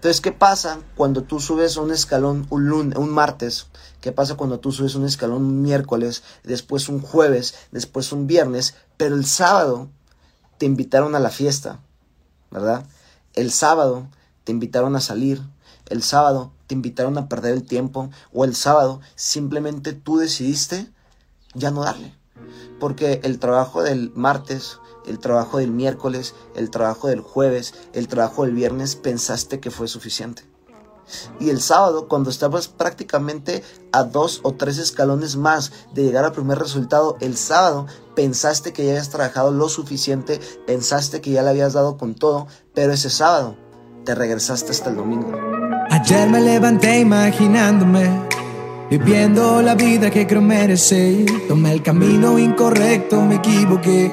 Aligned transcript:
Entonces, 0.00 0.22
¿qué 0.22 0.32
pasa 0.32 0.80
cuando 0.96 1.24
tú 1.24 1.40
subes 1.40 1.76
un 1.76 1.90
escalón 1.90 2.46
un, 2.48 2.70
lunes, 2.70 2.96
un 2.96 3.10
martes? 3.10 3.66
¿Qué 4.00 4.12
pasa 4.12 4.34
cuando 4.34 4.58
tú 4.58 4.72
subes 4.72 4.94
un 4.94 5.04
escalón 5.04 5.42
un 5.42 5.60
miércoles, 5.60 6.22
después 6.42 6.88
un 6.88 7.02
jueves, 7.02 7.54
después 7.70 8.10
un 8.10 8.26
viernes, 8.26 8.76
pero 8.96 9.14
el 9.14 9.26
sábado 9.26 9.90
te 10.56 10.64
invitaron 10.64 11.14
a 11.14 11.20
la 11.20 11.28
fiesta, 11.28 11.80
¿verdad? 12.50 12.86
El 13.34 13.52
sábado 13.52 14.06
te 14.44 14.52
invitaron 14.52 14.96
a 14.96 15.02
salir, 15.02 15.42
el 15.90 16.02
sábado 16.02 16.50
te 16.66 16.74
invitaron 16.74 17.18
a 17.18 17.28
perder 17.28 17.52
el 17.52 17.64
tiempo 17.64 18.08
o 18.32 18.46
el 18.46 18.56
sábado 18.56 19.02
simplemente 19.16 19.92
tú 19.92 20.16
decidiste 20.16 20.90
ya 21.52 21.70
no 21.70 21.82
darle. 21.82 22.14
Porque 22.78 23.20
el 23.22 23.38
trabajo 23.38 23.82
del 23.82 24.12
martes, 24.14 24.78
el 25.06 25.18
trabajo 25.18 25.58
del 25.58 25.70
miércoles, 25.70 26.34
el 26.54 26.70
trabajo 26.70 27.08
del 27.08 27.20
jueves, 27.20 27.74
el 27.92 28.08
trabajo 28.08 28.44
del 28.44 28.54
viernes, 28.54 28.96
pensaste 28.96 29.60
que 29.60 29.70
fue 29.70 29.88
suficiente. 29.88 30.42
Y 31.40 31.50
el 31.50 31.60
sábado, 31.60 32.06
cuando 32.06 32.30
estabas 32.30 32.68
prácticamente 32.68 33.64
a 33.90 34.04
dos 34.04 34.40
o 34.44 34.52
tres 34.52 34.78
escalones 34.78 35.36
más 35.36 35.72
de 35.92 36.04
llegar 36.04 36.24
al 36.24 36.32
primer 36.32 36.58
resultado, 36.58 37.16
el 37.20 37.36
sábado 37.36 37.86
pensaste 38.14 38.72
que 38.72 38.84
ya 38.84 38.92
habías 38.92 39.10
trabajado 39.10 39.50
lo 39.50 39.68
suficiente, 39.68 40.40
pensaste 40.66 41.20
que 41.20 41.32
ya 41.32 41.42
le 41.42 41.50
habías 41.50 41.72
dado 41.72 41.96
con 41.96 42.14
todo, 42.14 42.46
pero 42.74 42.92
ese 42.92 43.10
sábado 43.10 43.56
te 44.04 44.14
regresaste 44.14 44.70
hasta 44.70 44.90
el 44.90 44.96
domingo. 44.96 45.32
Ayer 45.90 46.28
me 46.28 46.40
levanté 46.40 47.00
imaginándome 47.00 48.30
Viviendo 48.90 49.62
la 49.62 49.76
vida 49.76 50.10
que 50.10 50.26
creo 50.26 50.42
merecer. 50.42 51.24
Tomé 51.46 51.74
el 51.74 51.80
camino 51.80 52.36
incorrecto, 52.40 53.22
me 53.22 53.36
equivoqué. 53.36 54.12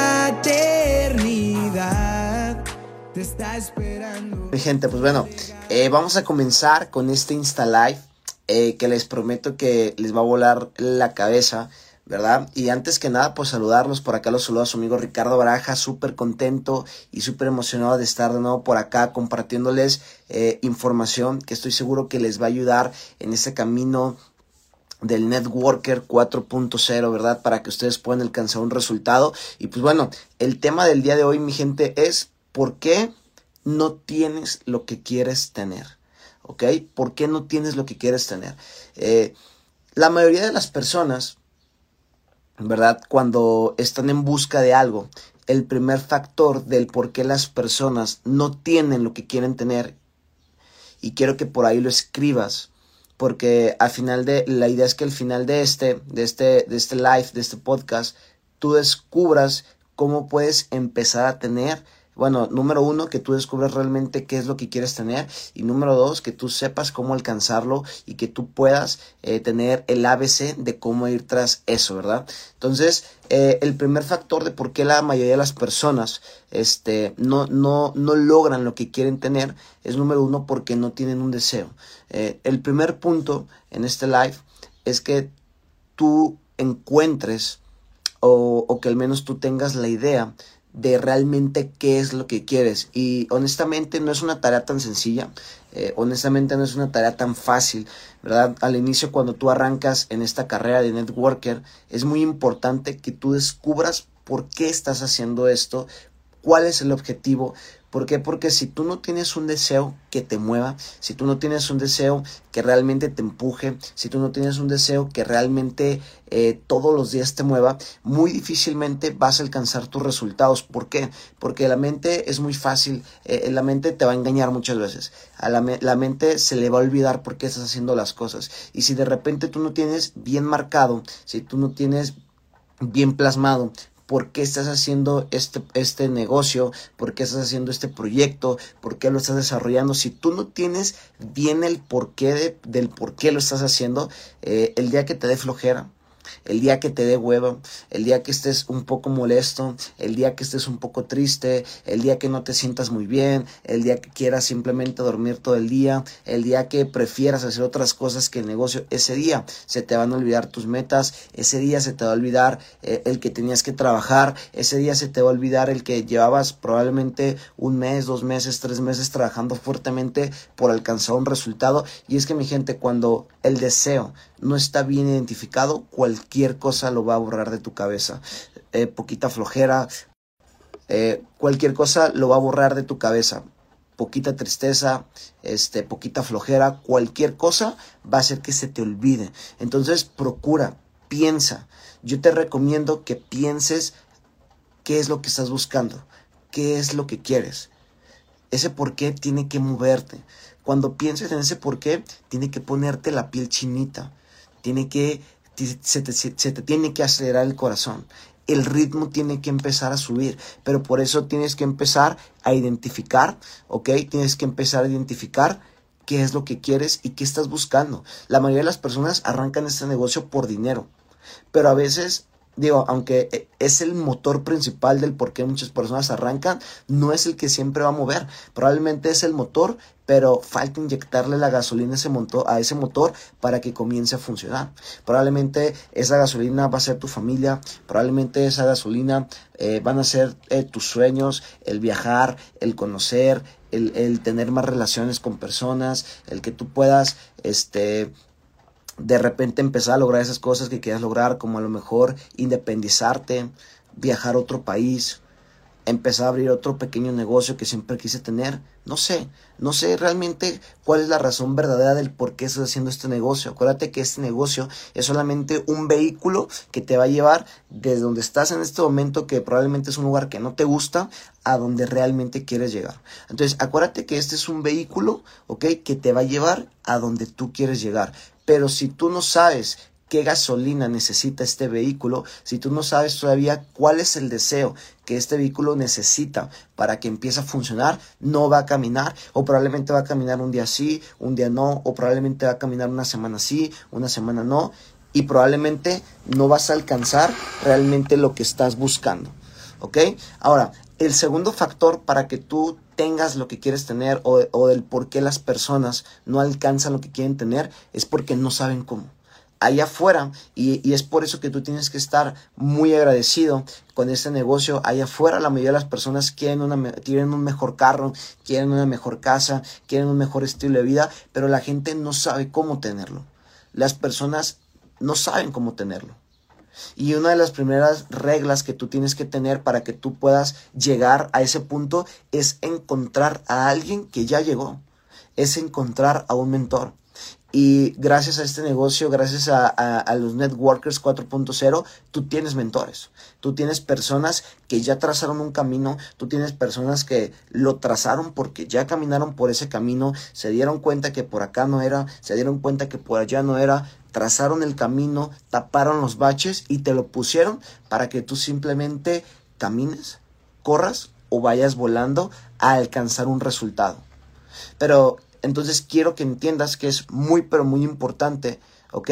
gente, 4.59 4.87
pues 4.87 5.01
bueno, 5.01 5.27
eh, 5.69 5.89
vamos 5.89 6.15
a 6.15 6.23
comenzar 6.23 6.91
con 6.91 7.09
este 7.09 7.33
Insta 7.33 7.65
Live 7.65 7.99
eh, 8.47 8.75
que 8.77 8.87
les 8.87 9.05
prometo 9.05 9.57
que 9.57 9.95
les 9.97 10.15
va 10.15 10.19
a 10.19 10.23
volar 10.23 10.69
la 10.77 11.13
cabeza. 11.13 11.69
¿verdad? 12.05 12.49
Y 12.53 12.69
antes 12.69 12.99
que 12.99 13.09
nada, 13.09 13.33
pues 13.33 13.49
saludarlos. 13.49 14.01
Por 14.01 14.15
acá 14.15 14.31
los 14.31 14.43
saluda 14.43 14.65
su 14.65 14.77
amigo 14.77 14.97
Ricardo 14.97 15.37
Baraja, 15.37 15.75
súper 15.75 16.13
contento 16.13 16.85
y 17.11 17.21
súper 17.21 17.47
emocionado 17.47 17.97
de 17.97 18.03
estar 18.03 18.33
de 18.33 18.41
nuevo 18.41 18.63
por 18.63 18.77
acá 18.77 19.13
compartiéndoles 19.13 20.01
eh, 20.27 20.59
información 20.61 21.39
que 21.39 21.53
estoy 21.53 21.71
seguro 21.71 22.09
que 22.09 22.19
les 22.19 22.41
va 22.41 22.45
a 22.45 22.49
ayudar 22.49 22.91
en 23.19 23.31
ese 23.31 23.53
camino 23.53 24.17
del 25.01 25.29
Networker 25.29 26.05
4.0, 26.05 27.11
¿verdad? 27.11 27.41
Para 27.41 27.63
que 27.63 27.69
ustedes 27.69 27.97
puedan 27.97 28.21
alcanzar 28.21 28.61
un 28.61 28.71
resultado. 28.71 29.33
Y 29.57 29.67
pues 29.67 29.81
bueno, 29.81 30.09
el 30.37 30.59
tema 30.59 30.85
del 30.85 31.01
día 31.03 31.15
de 31.15 31.23
hoy, 31.23 31.39
mi 31.39 31.53
gente, 31.53 31.93
es 31.95 32.29
¿por 32.51 32.75
qué 32.75 33.13
no 33.63 33.93
tienes 33.93 34.61
lo 34.65 34.85
que 34.85 35.01
quieres 35.01 35.51
tener? 35.51 35.85
¿Ok? 36.43 36.63
¿Por 36.93 37.13
qué 37.13 37.27
no 37.27 37.43
tienes 37.43 37.75
lo 37.75 37.85
que 37.85 37.97
quieres 37.97 38.27
tener? 38.27 38.55
Eh, 38.95 39.33
la 39.93 40.09
mayoría 40.09 40.45
de 40.45 40.53
las 40.53 40.67
personas 40.67 41.37
¿verdad? 42.67 43.01
Cuando 43.07 43.75
están 43.77 44.09
en 44.09 44.23
busca 44.23 44.61
de 44.61 44.73
algo, 44.73 45.09
el 45.47 45.63
primer 45.65 45.99
factor 45.99 46.65
del 46.65 46.87
por 46.87 47.11
qué 47.11 47.23
las 47.23 47.47
personas 47.47 48.21
no 48.23 48.51
tienen 48.51 49.03
lo 49.03 49.13
que 49.13 49.27
quieren 49.27 49.55
tener, 49.55 49.95
y 51.01 51.13
quiero 51.13 51.35
que 51.37 51.45
por 51.45 51.65
ahí 51.65 51.79
lo 51.79 51.89
escribas, 51.89 52.69
porque 53.17 53.75
al 53.79 53.89
final 53.89 54.25
de, 54.25 54.45
la 54.47 54.67
idea 54.67 54.85
es 54.85 54.95
que 54.95 55.03
al 55.03 55.11
final 55.11 55.45
de 55.45 55.61
este, 55.61 55.99
de 56.05 56.23
este, 56.23 56.65
de 56.67 56.77
este 56.77 56.95
live, 56.95 57.29
de 57.33 57.41
este 57.41 57.57
podcast, 57.57 58.15
tú 58.59 58.73
descubras 58.73 59.65
cómo 59.95 60.27
puedes 60.27 60.67
empezar 60.71 61.25
a 61.25 61.39
tener 61.39 61.83
bueno, 62.15 62.47
número 62.51 62.81
uno, 62.81 63.07
que 63.07 63.19
tú 63.19 63.33
descubras 63.33 63.73
realmente 63.73 64.25
qué 64.25 64.37
es 64.37 64.45
lo 64.45 64.57
que 64.57 64.69
quieres 64.69 64.95
tener. 64.95 65.27
Y 65.53 65.63
número 65.63 65.95
dos, 65.95 66.21
que 66.21 66.31
tú 66.31 66.49
sepas 66.49 66.91
cómo 66.91 67.13
alcanzarlo 67.13 67.83
y 68.05 68.15
que 68.15 68.27
tú 68.27 68.47
puedas 68.47 68.99
eh, 69.23 69.39
tener 69.39 69.85
el 69.87 70.05
ABC 70.05 70.55
de 70.57 70.77
cómo 70.77 71.07
ir 71.07 71.25
tras 71.25 71.63
eso, 71.67 71.95
¿verdad? 71.95 72.27
Entonces, 72.53 73.05
eh, 73.29 73.59
el 73.61 73.75
primer 73.75 74.03
factor 74.03 74.43
de 74.43 74.51
por 74.51 74.73
qué 74.73 74.83
la 74.83 75.01
mayoría 75.01 75.31
de 75.31 75.37
las 75.37 75.53
personas 75.53 76.21
este, 76.51 77.13
no, 77.17 77.47
no, 77.47 77.93
no 77.95 78.15
logran 78.15 78.65
lo 78.65 78.75
que 78.75 78.91
quieren 78.91 79.19
tener 79.19 79.55
es 79.83 79.95
número 79.95 80.21
uno, 80.21 80.45
porque 80.45 80.75
no 80.75 80.91
tienen 80.91 81.21
un 81.21 81.31
deseo. 81.31 81.69
Eh, 82.09 82.39
el 82.43 82.59
primer 82.59 82.99
punto 82.99 83.47
en 83.71 83.85
este 83.85 84.05
live 84.07 84.35
es 84.83 84.99
que 84.99 85.29
tú 85.95 86.37
encuentres 86.57 87.59
o, 88.19 88.65
o 88.67 88.79
que 88.79 88.89
al 88.89 88.95
menos 88.95 89.23
tú 89.23 89.35
tengas 89.35 89.75
la 89.75 89.87
idea 89.87 90.33
de 90.73 90.97
realmente 90.97 91.71
qué 91.77 91.99
es 91.99 92.13
lo 92.13 92.27
que 92.27 92.45
quieres. 92.45 92.89
Y 92.93 93.27
honestamente 93.29 93.99
no 93.99 94.11
es 94.11 94.21
una 94.21 94.41
tarea 94.41 94.65
tan 94.65 94.79
sencilla, 94.79 95.29
eh, 95.73 95.93
honestamente 95.95 96.57
no 96.57 96.63
es 96.63 96.75
una 96.75 96.91
tarea 96.91 97.17
tan 97.17 97.35
fácil, 97.35 97.87
¿verdad? 98.21 98.55
Al 98.61 98.75
inicio 98.75 99.11
cuando 99.11 99.33
tú 99.33 99.49
arrancas 99.49 100.07
en 100.09 100.21
esta 100.21 100.47
carrera 100.47 100.81
de 100.81 100.91
networker, 100.91 101.61
es 101.89 102.05
muy 102.05 102.21
importante 102.21 102.97
que 102.97 103.11
tú 103.11 103.33
descubras 103.33 104.07
por 104.23 104.47
qué 104.49 104.69
estás 104.69 105.01
haciendo 105.01 105.47
esto, 105.47 105.87
cuál 106.41 106.65
es 106.65 106.81
el 106.81 106.91
objetivo, 106.91 107.53
¿Por 107.91 108.05
qué? 108.05 108.19
Porque 108.19 108.51
si 108.51 108.67
tú 108.67 108.85
no 108.85 108.99
tienes 108.99 109.35
un 109.35 109.47
deseo 109.47 109.93
que 110.11 110.21
te 110.21 110.37
mueva, 110.37 110.77
si 111.01 111.13
tú 111.13 111.25
no 111.25 111.39
tienes 111.39 111.69
un 111.69 111.77
deseo 111.77 112.23
que 112.53 112.61
realmente 112.61 113.09
te 113.09 113.21
empuje, 113.21 113.77
si 113.95 114.07
tú 114.07 114.19
no 114.19 114.31
tienes 114.31 114.59
un 114.59 114.69
deseo 114.69 115.09
que 115.09 115.25
realmente 115.25 116.01
eh, 116.27 116.61
todos 116.67 116.95
los 116.95 117.11
días 117.11 117.35
te 117.35 117.43
mueva, 117.43 117.77
muy 118.03 118.31
difícilmente 118.31 119.11
vas 119.11 119.41
a 119.41 119.43
alcanzar 119.43 119.87
tus 119.87 120.01
resultados. 120.01 120.63
¿Por 120.63 120.87
qué? 120.87 121.09
Porque 121.37 121.67
la 121.67 121.75
mente 121.75 122.31
es 122.31 122.39
muy 122.39 122.53
fácil, 122.53 123.03
eh, 123.25 123.51
la 123.51 123.61
mente 123.61 123.91
te 123.91 124.05
va 124.05 124.13
a 124.13 124.15
engañar 124.15 124.51
muchas 124.51 124.77
veces. 124.77 125.11
La, 125.41 125.61
la 125.81 125.95
mente 125.97 126.39
se 126.39 126.55
le 126.55 126.69
va 126.69 126.79
a 126.79 126.83
olvidar 126.83 127.23
por 127.23 127.35
qué 127.35 127.47
estás 127.47 127.65
haciendo 127.65 127.93
las 127.93 128.13
cosas. 128.13 128.51
Y 128.71 128.83
si 128.83 128.93
de 128.93 129.03
repente 129.03 129.49
tú 129.49 129.59
no 129.59 129.73
tienes 129.73 130.13
bien 130.15 130.45
marcado, 130.45 131.03
si 131.25 131.41
tú 131.41 131.57
no 131.57 131.71
tienes 131.71 132.13
bien 132.79 133.17
plasmado 133.17 133.73
por 134.11 134.33
qué 134.33 134.41
estás 134.41 134.67
haciendo 134.67 135.29
este, 135.31 135.61
este 135.73 136.09
negocio, 136.09 136.73
por 136.97 137.13
qué 137.13 137.23
estás 137.23 137.43
haciendo 137.43 137.71
este 137.71 137.87
proyecto, 137.87 138.57
por 138.81 138.97
qué 138.97 139.09
lo 139.09 139.17
estás 139.17 139.37
desarrollando. 139.37 139.93
Si 139.93 140.09
tú 140.09 140.33
no 140.33 140.47
tienes 140.47 140.95
bien 141.17 141.63
el 141.63 141.79
porqué 141.79 142.57
del 142.67 142.89
por 142.89 143.15
qué 143.15 143.31
lo 143.31 143.39
estás 143.39 143.61
haciendo, 143.61 144.09
eh, 144.41 144.73
el 144.75 144.91
día 144.91 145.05
que 145.05 145.15
te 145.15 145.27
dé 145.27 145.37
flojera, 145.37 145.87
el 146.45 146.61
día 146.61 146.79
que 146.79 146.89
te 146.89 147.05
dé 147.05 147.17
huevo, 147.17 147.59
el 147.89 148.03
día 148.03 148.23
que 148.23 148.31
estés 148.31 148.65
un 148.67 148.83
poco 148.83 149.09
molesto, 149.09 149.75
el 149.97 150.15
día 150.15 150.35
que 150.35 150.43
estés 150.43 150.67
un 150.67 150.77
poco 150.77 151.05
triste, 151.05 151.65
el 151.85 152.01
día 152.01 152.19
que 152.19 152.29
no 152.29 152.43
te 152.43 152.53
sientas 152.53 152.91
muy 152.91 153.07
bien, 153.07 153.45
el 153.63 153.83
día 153.83 153.97
que 153.97 154.09
quieras 154.09 154.45
simplemente 154.45 155.03
dormir 155.03 155.37
todo 155.37 155.55
el 155.55 155.69
día, 155.69 156.03
el 156.25 156.43
día 156.43 156.67
que 156.67 156.85
prefieras 156.85 157.43
hacer 157.43 157.63
otras 157.63 157.93
cosas 157.93 158.29
que 158.29 158.39
el 158.39 158.47
negocio, 158.47 158.85
ese 158.89 159.15
día 159.15 159.45
se 159.65 159.81
te 159.81 159.95
van 159.95 160.13
a 160.13 160.17
olvidar 160.17 160.47
tus 160.47 160.67
metas, 160.67 161.13
ese 161.33 161.59
día 161.59 161.81
se 161.81 161.93
te 161.93 162.05
va 162.05 162.11
a 162.11 162.15
olvidar 162.15 162.59
eh, 162.81 163.01
el 163.05 163.19
que 163.19 163.29
tenías 163.29 163.63
que 163.63 163.73
trabajar, 163.73 164.35
ese 164.53 164.77
día 164.77 164.95
se 164.95 165.07
te 165.07 165.21
va 165.21 165.29
a 165.29 165.33
olvidar 165.33 165.69
el 165.69 165.83
que 165.83 166.03
llevabas 166.05 166.53
probablemente 166.53 167.37
un 167.57 167.77
mes, 167.77 168.05
dos 168.05 168.23
meses, 168.23 168.59
tres 168.59 168.79
meses 168.81 169.11
trabajando 169.11 169.55
fuertemente 169.55 170.31
por 170.55 170.71
alcanzar 170.71 171.15
un 171.15 171.25
resultado. 171.25 171.85
Y 172.07 172.17
es 172.17 172.25
que 172.25 172.35
mi 172.35 172.45
gente, 172.45 172.77
cuando 172.77 173.27
el 173.43 173.57
deseo 173.57 174.13
no 174.39 174.55
está 174.55 174.83
bien 174.83 175.07
identificado, 175.07 175.83
cualquier 176.11 176.57
cosa 176.57 176.91
lo 176.91 177.05
va 177.05 177.15
a 177.15 177.19
borrar 177.19 177.51
de 177.51 177.59
tu 177.59 177.73
cabeza. 177.73 178.21
Eh, 178.73 178.87
poquita 178.87 179.29
flojera, 179.29 179.87
eh, 180.89 181.23
cualquier 181.37 181.73
cosa 181.73 182.09
lo 182.13 182.29
va 182.29 182.35
a 182.35 182.39
borrar 182.39 182.75
de 182.75 182.83
tu 182.83 182.97
cabeza. 182.97 183.43
Poquita 183.95 184.35
tristeza, 184.35 185.05
este, 185.43 185.83
poquita 185.83 186.23
flojera, 186.23 186.81
cualquier 186.83 187.37
cosa 187.37 187.77
va 188.05 188.17
a 188.17 188.21
hacer 188.21 188.41
que 188.41 188.51
se 188.51 188.67
te 188.67 188.81
olvide. 188.81 189.31
Entonces 189.59 190.03
procura, 190.03 190.77
piensa. 191.07 191.67
Yo 192.03 192.19
te 192.19 192.31
recomiendo 192.31 193.03
que 193.03 193.15
pienses 193.15 193.93
qué 194.83 194.99
es 194.99 195.07
lo 195.07 195.21
que 195.21 195.29
estás 195.29 195.49
buscando, 195.49 196.03
qué 196.51 196.77
es 196.77 196.93
lo 196.93 197.07
que 197.07 197.21
quieres. 197.21 197.69
Ese 198.49 198.69
por 198.69 198.95
qué 198.95 199.13
tiene 199.13 199.47
que 199.47 199.59
moverte. 199.59 200.21
Cuando 200.63 200.97
pienses 200.97 201.31
en 201.31 201.39
ese 201.39 201.55
por 201.55 201.79
qué, 201.79 202.03
tiene 202.27 202.51
que 202.51 202.59
ponerte 202.59 203.11
la 203.11 203.31
piel 203.31 203.47
chinita 203.47 204.11
tiene 204.61 204.87
que, 204.89 205.21
se 205.55 206.01
te, 206.01 206.61
tiene 206.61 206.93
que 206.93 207.03
acelerar 207.03 207.45
el 207.45 207.55
corazón. 207.55 208.05
El 208.47 208.65
ritmo 208.65 209.09
tiene 209.09 209.39
que 209.41 209.49
empezar 209.49 209.93
a 209.93 209.97
subir, 209.97 210.37
pero 210.63 210.83
por 210.83 210.99
eso 210.99 211.25
tienes 211.25 211.55
que 211.55 211.63
empezar 211.63 212.17
a 212.43 212.53
identificar, 212.53 213.37
¿ok? 213.67 213.89
Tienes 214.09 214.35
que 214.35 214.45
empezar 214.45 214.83
a 214.83 214.87
identificar 214.87 215.61
qué 216.05 216.23
es 216.23 216.33
lo 216.33 216.43
que 216.43 216.59
quieres 216.59 216.99
y 217.03 217.11
qué 217.11 217.23
estás 217.23 217.47
buscando. 217.47 218.03
La 218.27 218.39
mayoría 218.39 218.61
de 218.61 218.65
las 218.65 218.77
personas 218.77 219.21
arrancan 219.25 219.67
este 219.67 219.85
negocio 219.85 220.29
por 220.29 220.47
dinero, 220.47 220.87
pero 221.51 221.69
a 221.69 221.73
veces 221.73 222.25
digo, 222.55 222.85
aunque 222.87 223.29
e, 223.31 223.47
es 223.59 223.81
el 223.81 223.93
motor 223.93 224.43
principal 224.43 225.01
del 225.01 225.13
por 225.13 225.33
qué 225.33 225.45
muchas 225.45 225.69
personas 225.69 226.11
arrancan, 226.11 226.59
no 226.87 227.13
es 227.13 227.25
el 227.25 227.35
que 227.35 227.49
siempre 227.49 227.83
va 227.83 227.89
a 227.89 227.93
mover. 227.93 228.27
Probablemente 228.53 229.09
es 229.09 229.23
el 229.23 229.33
motor, 229.33 229.77
pero 230.05 230.41
falta 230.41 230.81
inyectarle 230.81 231.37
la 231.37 231.49
gasolina 231.49 231.93
a 231.93 232.59
ese, 232.59 232.75
motor, 232.75 233.13
para 233.39 233.61
que 233.61 233.73
comience 233.73 234.15
a 234.15 234.19
funcionar. 234.19 234.71
Probablemente 235.05 235.73
esa 235.93 236.17
gasolina 236.17 236.67
va 236.67 236.79
a 236.79 236.81
ser 236.81 236.97
tu 236.97 237.07
familia, 237.07 237.61
probablemente 237.87 238.45
esa 238.45 238.65
gasolina 238.65 239.27
eh, 239.57 239.79
van 239.81 239.99
a 239.99 240.03
ser 240.03 240.35
eh, 240.49 240.63
tus 240.63 240.89
sueños, 240.89 241.43
el 241.65 241.79
viajar, 241.79 242.35
el 242.59 242.75
conocer, 242.75 243.41
el, 243.71 243.95
el 243.95 244.19
tener 244.19 244.51
más 244.51 244.65
relaciones 244.65 245.19
con 245.19 245.37
personas, 245.37 246.05
el 246.27 246.41
que 246.41 246.51
tú 246.51 246.67
puedas, 246.67 247.15
este, 247.43 248.11
de 249.03 249.17
repente 249.17 249.61
empezar 249.61 249.95
a 249.95 249.97
lograr 249.97 250.21
esas 250.21 250.39
cosas 250.39 250.69
que 250.69 250.79
quieras 250.79 251.01
lograr, 251.01 251.37
como 251.37 251.57
a 251.57 251.61
lo 251.61 251.69
mejor 251.69 252.15
independizarte, 252.37 253.49
viajar 253.95 254.35
a 254.35 254.39
otro 254.39 254.61
país, 254.63 255.20
empezar 255.85 256.25
a 256.25 256.29
abrir 256.29 256.49
otro 256.49 256.77
pequeño 256.77 257.11
negocio 257.11 257.57
que 257.57 257.65
siempre 257.65 257.97
quise 257.97 258.19
tener. 258.19 258.59
No 258.85 258.97
sé, 258.97 259.27
no 259.57 259.73
sé 259.73 259.97
realmente 259.97 260.59
cuál 260.83 261.01
es 261.01 261.09
la 261.09 261.17
razón 261.17 261.55
verdadera 261.55 261.93
del 261.93 262.11
por 262.11 262.33
qué 262.33 262.45
estás 262.45 262.63
haciendo 262.63 262.89
este 262.89 263.07
negocio. 263.07 263.51
Acuérdate 263.51 263.91
que 263.91 264.01
este 264.01 264.21
negocio 264.21 264.69
es 264.93 265.05
solamente 265.05 265.63
un 265.67 265.87
vehículo 265.87 266.47
que 266.71 266.81
te 266.81 266.97
va 266.97 267.05
a 267.05 267.07
llevar 267.07 267.45
desde 267.69 268.01
donde 268.01 268.21
estás 268.21 268.51
en 268.51 268.61
este 268.61 268.81
momento, 268.81 269.27
que 269.27 269.41
probablemente 269.41 269.89
es 269.89 269.97
un 269.97 270.05
lugar 270.05 270.29
que 270.29 270.39
no 270.39 270.53
te 270.53 270.63
gusta, 270.63 271.09
a 271.43 271.57
donde 271.57 271.85
realmente 271.85 272.45
quieres 272.45 272.71
llegar. 272.71 273.01
Entonces, 273.29 273.57
acuérdate 273.59 274.05
que 274.05 274.17
este 274.17 274.35
es 274.35 274.49
un 274.49 274.63
vehículo, 274.63 275.23
¿ok? 275.47 275.65
Que 275.83 275.95
te 275.95 276.13
va 276.13 276.21
a 276.21 276.25
llevar 276.25 276.69
a 276.83 276.99
donde 276.99 277.25
tú 277.25 277.51
quieres 277.51 277.81
llegar. 277.81 278.13
Pero 278.45 278.69
si 278.69 278.87
tú 278.87 279.09
no 279.09 279.21
sabes 279.21 279.77
qué 280.11 280.23
gasolina 280.23 280.89
necesita 280.89 281.45
este 281.45 281.69
vehículo, 281.69 282.25
si 282.43 282.59
tú 282.59 282.69
no 282.69 282.83
sabes 282.83 283.17
todavía 283.17 283.63
cuál 283.71 284.01
es 284.01 284.17
el 284.17 284.27
deseo 284.27 284.75
que 285.05 285.15
este 285.15 285.37
vehículo 285.37 285.77
necesita 285.77 286.49
para 286.75 286.99
que 286.99 287.07
empiece 287.07 287.39
a 287.39 287.43
funcionar, 287.43 287.97
no 288.19 288.49
va 288.49 288.57
a 288.57 288.65
caminar 288.65 289.15
o 289.31 289.45
probablemente 289.45 289.93
va 289.93 289.99
a 289.99 290.03
caminar 290.03 290.41
un 290.41 290.51
día 290.51 290.67
sí, 290.67 291.01
un 291.17 291.35
día 291.35 291.49
no, 291.49 291.81
o 291.85 291.95
probablemente 291.95 292.45
va 292.45 292.51
a 292.51 292.57
caminar 292.57 292.89
una 292.89 293.05
semana 293.05 293.39
sí, 293.39 293.71
una 293.89 294.09
semana 294.09 294.43
no, 294.43 294.73
y 295.13 295.21
probablemente 295.21 296.03
no 296.25 296.49
vas 296.49 296.69
a 296.69 296.73
alcanzar 296.73 297.33
realmente 297.63 298.17
lo 298.17 298.35
que 298.35 298.43
estás 298.43 298.75
buscando. 298.75 299.29
¿Ok? 299.79 299.97
Ahora, 300.41 300.73
el 300.99 301.13
segundo 301.13 301.53
factor 301.53 302.01
para 302.01 302.27
que 302.27 302.37
tú 302.37 302.77
tengas 302.97 303.37
lo 303.37 303.47
que 303.47 303.61
quieres 303.61 303.85
tener 303.85 304.19
o, 304.25 304.41
o 304.51 304.67
del 304.67 304.83
por 304.83 305.07
qué 305.07 305.21
las 305.21 305.39
personas 305.39 306.03
no 306.25 306.41
alcanzan 306.41 306.91
lo 306.91 306.99
que 306.99 307.13
quieren 307.13 307.37
tener 307.37 307.71
es 307.93 308.05
porque 308.05 308.35
no 308.35 308.51
saben 308.51 308.83
cómo 308.83 309.05
allá 309.61 309.85
afuera 309.85 310.31
y, 310.55 310.91
es 310.91 311.03
por 311.03 311.23
eso 311.23 311.39
que 311.39 311.49
tú 311.49 311.61
tienes 311.61 311.89
que 311.89 311.97
estar 311.97 312.33
muy 312.57 312.93
agradecido 312.93 313.63
con 313.93 314.09
este 314.09 314.31
negocio. 314.31 314.81
Allá 314.83 315.05
afuera 315.05 315.39
la 315.39 315.49
mayoría 315.49 315.69
de 315.69 315.79
las 315.79 315.85
personas 315.85 316.31
quieren, 316.31 316.61
una, 316.61 316.75
un 316.75 317.43
mejor 317.43 317.77
carro, 317.77 318.11
quieren 318.43 318.71
una 318.71 318.85
mejor 318.85 319.21
casa, 319.21 319.61
quieren 319.87 320.09
un 320.09 320.17
mejor 320.17 320.43
estilo 320.43 320.79
de 320.79 320.85
vida, 320.85 321.09
pero 321.31 321.47
la 321.47 321.61
gente 321.61 321.95
no 321.95 322.11
sabe 322.11 322.49
cómo 322.49 322.79
tenerlo. 322.79 323.23
Las 323.71 323.93
personas 323.93 324.57
no 324.99 325.15
saben 325.15 325.51
cómo 325.51 325.73
tenerlo. 325.73 326.15
Y 326.95 327.13
una 327.13 327.29
de 327.29 327.35
las 327.35 327.51
primeras 327.51 328.05
reglas 328.09 328.63
que 328.63 328.73
tú 328.73 328.87
tienes 328.87 329.13
que 329.13 329.25
tener 329.25 329.61
para 329.61 329.83
que 329.83 329.93
tú 329.93 330.15
puedas 330.15 330.55
llegar 330.75 331.29
a 331.33 331.43
ese 331.43 331.59
punto 331.59 332.07
es 332.31 332.57
encontrar 332.61 333.43
a 333.47 333.69
alguien 333.69 334.07
que 334.07 334.25
ya 334.25 334.41
llegó. 334.41 334.79
Es 335.35 335.57
encontrar 335.57 336.25
a 336.27 336.33
un 336.33 336.49
mentor. 336.49 336.93
Y 337.51 337.91
gracias 337.97 338.39
a 338.39 338.43
este 338.43 338.61
negocio, 338.61 339.09
gracias 339.09 339.49
a, 339.49 340.15
los 340.15 340.35
Networkers 340.35 341.01
4.0, 341.01 341.83
tú 342.11 342.23
tienes 342.23 342.55
mentores, 342.55 343.09
tú 343.41 343.53
tienes 343.53 343.81
personas 343.81 344.45
que 344.69 344.81
ya 344.81 344.99
trazaron 344.99 345.41
un 345.41 345.51
camino, 345.51 345.97
tú 346.15 346.27
tienes 346.27 346.53
personas 346.53 347.03
que 347.03 347.33
lo 347.49 347.75
trazaron 347.75 348.31
porque 348.31 348.67
ya 348.67 348.87
caminaron 348.87 349.33
por 349.33 349.49
ese 349.49 349.67
camino, 349.67 350.13
se 350.31 350.49
dieron 350.49 350.79
cuenta 350.79 351.11
que 351.11 351.23
por 351.23 351.43
acá 351.43 351.67
no 351.67 351.81
era, 351.81 352.05
se 352.21 352.35
dieron 352.35 352.59
cuenta 352.59 352.87
que 352.87 352.97
por 352.97 353.19
allá 353.19 353.43
no 353.43 353.57
era, 353.57 353.89
trazaron 354.13 354.63
el 354.63 354.75
camino, 354.75 355.31
taparon 355.49 355.99
los 355.99 356.17
baches 356.17 356.63
y 356.69 356.79
te 356.79 356.93
lo 356.93 357.07
pusieron 357.07 357.59
para 357.89 358.07
que 358.07 358.21
tú 358.21 358.37
simplemente 358.37 359.25
camines, 359.57 360.19
corras 360.63 361.09
o 361.27 361.41
vayas 361.41 361.75
volando 361.75 362.31
a 362.59 362.73
alcanzar 362.73 363.27
un 363.27 363.41
resultado. 363.41 363.97
Pero 364.77 365.17
entonces 365.41 365.81
quiero 365.81 366.15
que 366.15 366.23
entiendas 366.23 366.77
que 366.77 366.87
es 366.87 367.09
muy, 367.09 367.43
pero 367.43 367.63
muy 367.63 367.83
importante, 367.83 368.59
¿ok? 368.91 369.09